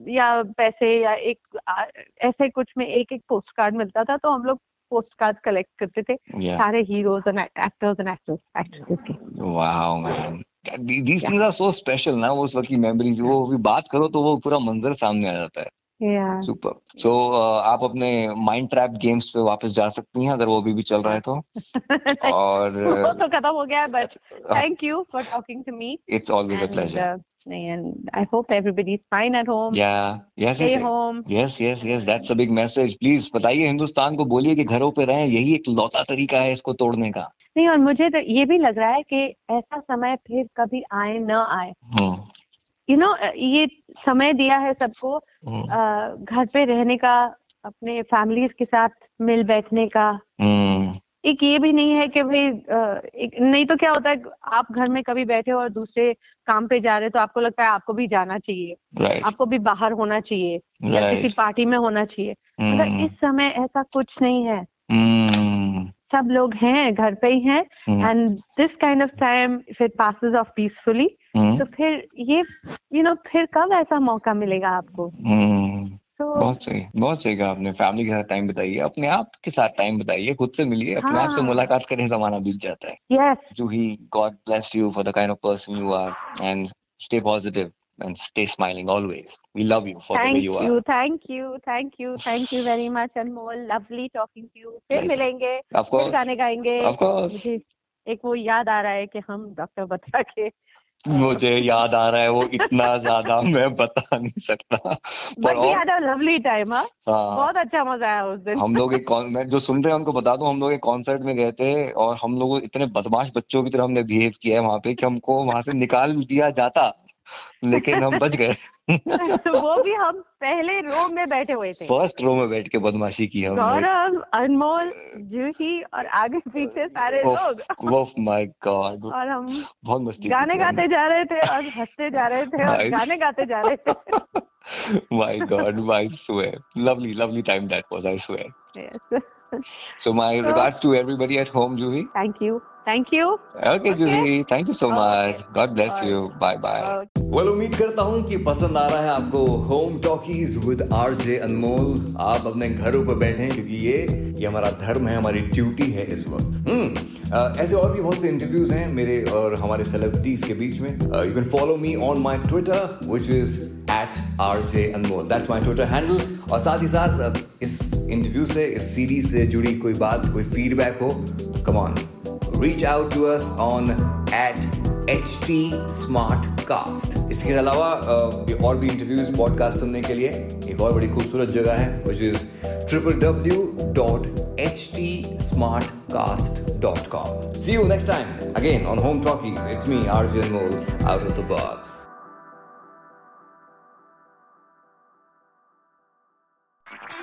या 0.08 0.44
पैसे 0.44 1.02
या 1.04 1.14
एक 1.14 1.60
ऐसे 2.22 2.50
कुछ 2.50 2.74
में 2.78 2.88
एक 2.88 3.12
एक 3.12 3.24
पोस्ट 3.30 3.56
कार्ड 3.56 3.76
मिलता 3.76 4.04
था 4.04 4.18
तो 4.18 4.30
हम 4.30 4.44
लोग 4.44 4.60
पोस्ट 4.94 5.14
कार्ड 5.20 5.38
कलेक्ट 5.46 5.72
करते 5.80 6.02
थे। 6.02 6.14
Yeah. 6.14 6.58
सारे 6.58 6.82
heroes 6.90 7.28
and 7.28 7.40
actors 7.40 8.00
and 8.00 8.10
actress 8.10 8.44
actresses 8.60 9.04
के। 9.10 9.14
Wow 9.52 10.00
man 10.00 10.42
these 11.06 11.24
things 11.24 11.42
are 11.42 11.52
so 11.52 11.72
special 11.74 12.16
ना 12.18 12.32
वो 12.32 12.44
उस 12.44 12.56
वक्त 12.56 12.68
की 12.68 12.76
मेमोरीज 12.82 13.20
वो 13.22 13.46
भी 13.48 13.58
बात 13.64 13.88
करो 13.92 14.08
तो 14.08 14.22
वो 14.24 14.36
पूरा 14.44 14.60
मंजर 14.60 14.94
सामने 14.96 15.30
आ 15.30 15.34
जाता 15.34 15.62
है। 15.62 15.70
सुपर 16.02 17.00
सो 17.00 17.32
आप 17.56 17.84
अपने 17.84 18.30
माइंड 18.36 18.70
ट्रैप 18.70 18.92
गेम्स 18.92 19.30
पे 19.30 19.40
वापस 19.40 19.72
जा 19.72 19.90
सकती 19.90 20.26
हैं 20.26 20.32
अगर 20.32 20.46
वो 20.46 20.62
अभी 20.62 20.74
भी 20.74 20.82
चल 20.82 21.02
रहा 21.02 21.14
है 21.14 21.20
तो। 21.20 21.36
और 22.34 22.84
वो 22.84 23.14
तो 23.14 23.28
खत्म 23.28 23.50
हो 23.50 23.66
गया 23.66 23.88
but 23.88 24.08
thank 24.34 24.84
you 24.84 25.06
for 25.12 25.24
talking 25.24 25.64
to 25.64 25.76
me 25.76 26.00
it's 26.10 26.32
always 26.32 26.64
a 26.64 26.74
pleasure 26.74 27.22
and 27.48 28.10
I 28.14 28.28
hope 28.32 28.52
everybody 28.52 28.94
is 28.94 29.00
fine 29.12 29.36
at 29.36 29.48
home. 29.48 29.76
Yeah, 29.76 30.20
yes, 30.38 30.56
Stay 30.56 30.72
yes, 30.72 30.82
home. 30.82 31.24
yes, 31.28 31.60
yes, 31.60 31.84
yes. 31.84 32.04
That's 32.06 32.30
a 32.30 32.36
big 32.36 32.52
message. 32.52 32.98
Please 33.00 33.28
बताइए 33.36 33.68
हिंदुस्तान 33.68 34.16
को 34.16 34.26
बोलिए 34.26 34.56
कि 34.56 34.64
घरों 34.64 34.92
पे 34.92 35.06
रहें 35.06 35.28
यही 35.28 35.54
एक 35.54 35.64
लौता 35.70 36.04
तरीका 36.04 36.40
है 36.40 36.52
इसको 36.52 36.74
तोड़ने 36.74 37.12
का। 37.12 37.32
नहीं 37.58 37.68
और 37.68 37.78
मुझे 37.78 38.10
तो 38.10 38.18
ये 38.18 38.46
भी 38.46 38.58
लग 38.58 38.78
रहा 38.78 38.90
है 38.90 39.02
कि 39.02 39.36
ऐसा 39.50 39.80
समय 39.80 40.16
फिर 40.16 40.50
कभी 40.58 40.84
आए 40.92 41.18
न 41.20 41.32
आए। 41.32 41.74
हम्म। 41.84 42.18
यू 42.90 42.98
नो 42.98 43.16
ये 43.36 43.68
समय 44.06 44.34
दिया 44.34 44.58
है 44.58 44.74
सबको 44.74 45.18
हम्म, 45.18 46.26
घर 46.26 46.46
पे 46.46 46.66
रहने 46.66 46.98
का 46.98 47.36
अपने 47.66 48.02
फैमिलीज़ 48.02 48.54
के 48.54 48.66
साथ 48.66 48.90
मिल 49.22 49.44
बैठने 49.44 49.88
का। 49.88 50.20
हम्म। 50.42 51.00
एक 51.26 51.44
ये 51.44 51.60
भी 51.60 51.72
नहीं 51.74 51.92
है 51.92 52.08
कि 52.08 52.24
भाई 52.24 52.48
एक 53.24 53.36
नहीं 53.42 53.66
तो 53.66 53.76
क्या 53.76 53.92
होता 53.92 54.10
है 54.10 54.22
आप 54.44 54.72
घर 54.72 54.90
में 54.90 55.04
कभी 55.04 55.26
बैठे 55.26 55.52
हो 55.52 55.60
और 55.60 55.70
दूसरे 55.70 56.14
काम 56.48 56.68
पे 56.68 56.80
जा 56.80 56.98
रहे 56.98 57.08
हो 57.08 57.10
तो 57.10 57.20
आपको 57.20 57.40
लगता 57.40 57.64
है 57.64 57.70
आपको 57.70 57.94
भी 57.94 58.08
जाना 58.08 58.40
चाहिए। 58.40 58.76
राइट 59.02 59.24
आपको 59.24 59.46
भी 59.46 59.60
बाहर 59.60 59.92
होना 59.92 60.20
चाहिए 60.20 60.58
right. 60.58 60.96
या 60.96 61.14
किसी 61.14 61.30
पार्टी 61.30 61.66
में 61.66 61.78
होना 61.78 62.06
चाहिए। 62.06 62.36
मगर 62.62 63.04
इस 63.06 63.20
समय 63.20 63.48
ऐसा 63.48 63.84
कुछ 63.84 64.22
नहीं 64.22 64.46
है। 64.46 64.66
हम्म। 64.92 65.92
सब 66.12 66.28
लोग 66.32 66.54
हैं 66.54 66.94
घर 66.94 67.14
पे 67.14 67.28
ही 67.28 67.40
हैं 67.40 67.62
and 67.90 68.30
this 68.30 68.76
kind 68.76 69.04
of 69.04 69.16
time 69.20 69.60
if 69.70 69.84
it 69.84 69.94
passes 69.98 70.36
off 70.36 70.50
peacefully 70.56 71.10
तो 71.36 71.66
फिर 71.76 72.08
ये 72.20 72.44
यू 72.94 73.04
नो 73.04 73.14
फिर 73.28 73.46
कब 73.54 73.72
ऐसा 73.74 74.00
मौका 74.00 74.34
मिलेगा 74.34 74.70
आपको 74.78 75.08
हम्म, 75.08 75.86
बहुत 76.22 76.64
सही 76.64 76.86
बहुत 76.96 77.24
सही 77.24 77.36
कहा 77.38 77.50
आपने 77.52 77.72
फैमिली 77.80 78.06
के 78.06 78.12
साथ 78.12 78.24
टाइम 78.30 78.48
बताइए 78.48 78.78
अपने 78.88 79.08
आप 79.08 79.32
के 79.44 79.52
साथ 79.52 79.70
टाइम 79.78 79.98
बताइए 80.00 80.34
खुद 80.42 80.52
से 80.58 80.64
मिलिए 80.66 80.96
अपने 80.96 81.20
आप 81.20 81.30
से 81.30 81.36
हाँ। 81.36 81.48
मुलाकात 81.48 81.86
करें 81.90 82.08
जमाना 82.08 82.40
बीत 82.40 82.60
जाता 82.62 82.90
है 82.90 82.98
yes 83.12 83.40
Juhi, 83.60 83.86
God 84.18 84.38
bless 84.46 84.74
you 84.76 84.92
for 84.98 85.04
the 85.08 85.14
kind 85.20 85.32
of 85.36 85.42
person 85.48 85.80
you 85.84 85.94
are 85.94 86.16
and 86.42 86.72
stay 87.00 87.22
positive 87.22 87.72
and 88.00 88.18
stay 88.18 88.46
smiling 88.46 88.90
always. 88.90 89.34
We 89.56 89.64
love 89.64 89.88
you 89.88 90.00
for 90.08 90.18
thank 90.18 90.38
the 90.38 90.40
way 90.40 90.40
thank 90.40 90.44
you 90.46 90.56
are. 90.58 90.66
You 90.68 90.80
thank 90.90 91.30
you 91.30 91.58
thank 91.68 92.00
you 92.02 92.16
thank 92.28 92.54
you 92.54 92.64
very 92.64 92.90
much 92.90 93.18
Anmol 93.18 93.68
lovely 93.72 94.08
talking 94.14 94.46
to 94.46 94.62
you 94.62 94.78
फिर. 94.90 95.04
मिलेंगे 95.08 95.58
Of 95.60 95.84
फिर 95.84 96.00
course, 96.00 96.12
गाने 96.14 96.36
गाएँगे 96.36 96.80
of 96.92 96.98
course. 97.04 97.32
मुझे 97.32 97.60
एक 98.08 98.20
वो 98.26 98.36
याद 98.36 98.70
आ 98.70 98.80
रहा 98.82 98.92
है 98.92 99.06
कि 99.08 99.22
हम 99.28 99.54
डॉक्टर 99.58 99.86
बत्रा 99.86 100.22
के 100.22 100.48
मुझे 101.08 101.58
याद 101.58 101.96
आ 101.96 102.10
रहा 102.10 102.22
है 102.22 102.30
वो 102.30 102.44
इतना 102.54 102.98
ज़्यादा 102.98 103.42
मैं 103.56 103.76
बता 103.76 104.18
नहीं 104.18 104.42
सकता। 104.42 104.78
पर 105.44 105.56
और 105.56 106.02
लवली 106.02 106.38
टाइम 106.40 106.74
हाँ। 106.74 106.88
बहुत 107.08 107.58
अच्छा 107.58 107.84
मज़ा 107.84 108.08
आया 108.08 108.26
उस 108.26 108.40
दिन। 108.40 108.60
हम 108.60 108.76
लोग 108.76 108.94
एक 108.94 109.12
मैं 109.30 109.50
जो 109.50 109.60
सुन 109.60 109.84
रहे 109.84 109.94
हैं 109.94 110.00
उनको 110.00 110.14
बता 110.14 110.36
दू 110.36 110.46
हम 110.46 110.60
लोग 110.60 110.74
एक 110.74 110.80
कॉन्सर्ट 110.80 111.22
में 111.22 111.36
गए 111.36 111.52
थे 111.52 111.92
और 111.92 112.18
हम 112.24 112.40
लोग 112.40 112.58
इतने 112.64 112.86
बदमाश 112.86 113.32
बच्चों 113.36 113.64
की 113.64 113.70
तरह 113.70 113.84
हमने 113.84 114.04
बिहेव 114.04 114.34
किया 114.42 114.62
है 114.62 114.68
वहाँ 114.68 114.80
पे 114.80 114.94
कि 114.94 115.06
हमको 115.06 115.44
वहाँ 115.44 115.62
से 115.62 115.74
निकाल 115.74 116.16
दिया 116.16 116.50
जाता। 116.50 117.03
लेकिन 117.64 118.04
हम 118.04 118.20
बच 118.20 118.36
गए। 118.36 118.56
वो 119.50 119.84
भी 119.84 119.94
हम 119.94 120.20
पहले 120.20 120.80
रो 120.82 121.08
में 121.08 121.30
बैठे 121.30 121.54
हुए 121.54 121.74
थे। 121.74 121.86
फ़र्स्ट 121.86 122.22
रो 122.22 122.36
में 122.36 122.50
बैठ 122.50 122.68
के 122.68 122.78
बदमाशी 122.78 123.28
की 123.28 123.44
हम 123.44 123.56
गौरव 123.56 124.26
अनमोल 124.34 124.94
जूही 125.18 125.82
और 125.82 126.06
आगे 126.06 126.40
पीछे 126.40 126.88
सारे 126.88 127.24
लोग। 127.24 127.62
वो 127.84 128.12
माय 128.20 128.46
गॉड 128.46 129.06
और 129.06 129.28
हम 129.28 129.66
बहुत 129.84 130.02
मस्ती 130.02 130.30
गाने 130.30 130.56
गाते 130.56 130.88
जा 130.88 131.08
रहे 131.08 131.26
थे 131.26 131.40
और 131.40 131.64
हँसते 131.64 132.10
जा 132.10 132.28
रहे 132.28 132.46
थे 132.46 132.68
और 132.68 132.90
गाने 132.90 133.18
गाते 133.18 133.46
जा 133.46 133.62
रहे 133.62 133.78
थे। 133.78 133.94
My 135.14 135.40
god 135.40 135.80
i 135.90 136.08
swear. 136.08 136.54
Lovely 136.76 137.14
lovely 137.14 137.44
time 137.44 137.68
that 137.68 137.84
was 137.92 138.06
i 138.06 138.18
swear. 138.18 138.46
Yes. 138.78 139.22
So 140.00 140.14
my 140.14 140.40
so, 140.40 140.48
regards 140.48 140.80
to 140.80 140.94
everybody 140.96 141.38
at 141.38 141.50
home 141.50 141.78
juhi 141.78 142.06
thank 142.16 142.42
you. 142.42 142.62
Thank 142.88 143.14
you 143.14 143.28
okay 143.28 143.94
Juhi 143.94 144.44
thank 144.44 144.68
you 144.68 144.74
so 144.74 144.90
much 144.90 145.44
God 145.56 145.70
bless 145.74 146.00
you 146.04 146.22
bye 146.40 146.56
bye 146.64 146.82
well 147.36 147.50
उम्मीद 147.50 147.76
करता 147.76 148.02
हूँ 148.02 148.24
कि 148.24 148.38
पसंद 148.46 148.78
आ 148.78 148.86
रहा 148.88 149.02
है 149.02 149.10
आपको 149.10 149.46
home 149.70 149.98
talkies 150.00 150.58
with 150.66 150.82
RJ 150.94 151.38
Anmol 151.38 152.16
आप 152.22 152.48
अपने 152.48 152.70
घरों 152.70 153.06
पर 153.06 153.16
बैठे 153.24 153.48
क्योंकि 153.50 153.78
ये 153.86 153.96
ये 154.40 154.46
हमारा 154.48 154.72
धर्म 154.82 155.08
है 155.08 155.16
हमारी 155.16 155.40
ड्यूटी 155.40 155.92
है 155.92 156.06
इस 156.14 156.28
वक्त। 156.30 156.70
हम्म 156.70 157.62
ऐसे 157.62 157.76
और 157.76 157.94
भी 157.94 158.02
बहुत 158.02 158.22
से 158.22 158.30
इंटरव्यूज़ 158.30 158.74
हैं 158.74 158.88
मेरे 158.94 159.22
और 159.34 159.56
हमारे 159.56 159.84
सेलिब्रिटीज 159.86 160.44
के 160.44 160.54
बीच 160.54 160.80
में। 160.82 160.90
You 160.90 161.34
can 161.34 161.50
follow 161.50 161.78
me 161.78 161.96
on 162.08 162.22
my 162.22 162.38
Twitter 162.40 163.00
which 163.04 163.30
is 163.32 163.60
at 163.92 164.20
R 164.42 164.62
J 164.72 164.92
Anmol 164.96 165.28
that's 165.28 165.50
my 165.50 165.62
Twitter 165.62 165.84
handle 165.94 166.20
और 166.52 166.60
साथ 166.60 166.82
ही 166.82 166.88
साथ 166.88 167.64
इस 167.64 167.80
इंटरव्यू 167.96 168.46
से 168.46 168.66
इस 168.66 168.96
सीरीज़ 168.96 169.32
से 169.32 169.46
जुड़ी 169.48 169.76
कोई 169.78 169.94
बात 170.00 170.32
कोई 170.34 170.44
फीडबैक 170.44 171.00
हो 171.02 171.10
कमान 171.66 171.96
reach 172.56 172.84
out 172.84 173.12
to 173.12 173.28
us 173.28 173.52
on 173.54 173.92
at 174.34 174.58
HT 175.08 175.56
Smartcast. 175.92 177.18
इसके 177.32 177.54
अलावा 177.54 177.90
और 178.64 178.78
भी 178.78 178.88
इंटरव्यूज़ 178.88 179.36
पॉडकास्ट 179.38 179.80
सुनने 179.80 180.02
के 180.02 180.14
लिए 180.14 180.30
एक 180.72 180.82
और 180.82 180.94
बड़ी 180.94 181.08
खूबसूरत 181.08 181.50
जगह 181.50 181.74
है 181.74 182.04
which 182.06 182.22
is 182.22 182.46
triple 182.64 183.20
W 183.22 183.62
dot 183.96 184.28
H 184.60 184.90
T 184.96 185.12
Smart 185.50 185.86
Cast 186.14 186.64
dot 186.82 187.08
com 187.12 187.54
see 187.60 187.74
you 187.74 187.84
next 187.88 188.08
time 188.08 188.54
again 188.56 188.86
on 188.86 189.00
home 189.00 189.24
talkies 189.24 189.70
it's 189.72 189.90
me 189.90 190.06
R 190.10 190.32
J 190.32 190.50
mole 190.50 190.74
out 191.04 191.24
of 191.24 191.34
the 191.34 191.48
box 191.50 192.13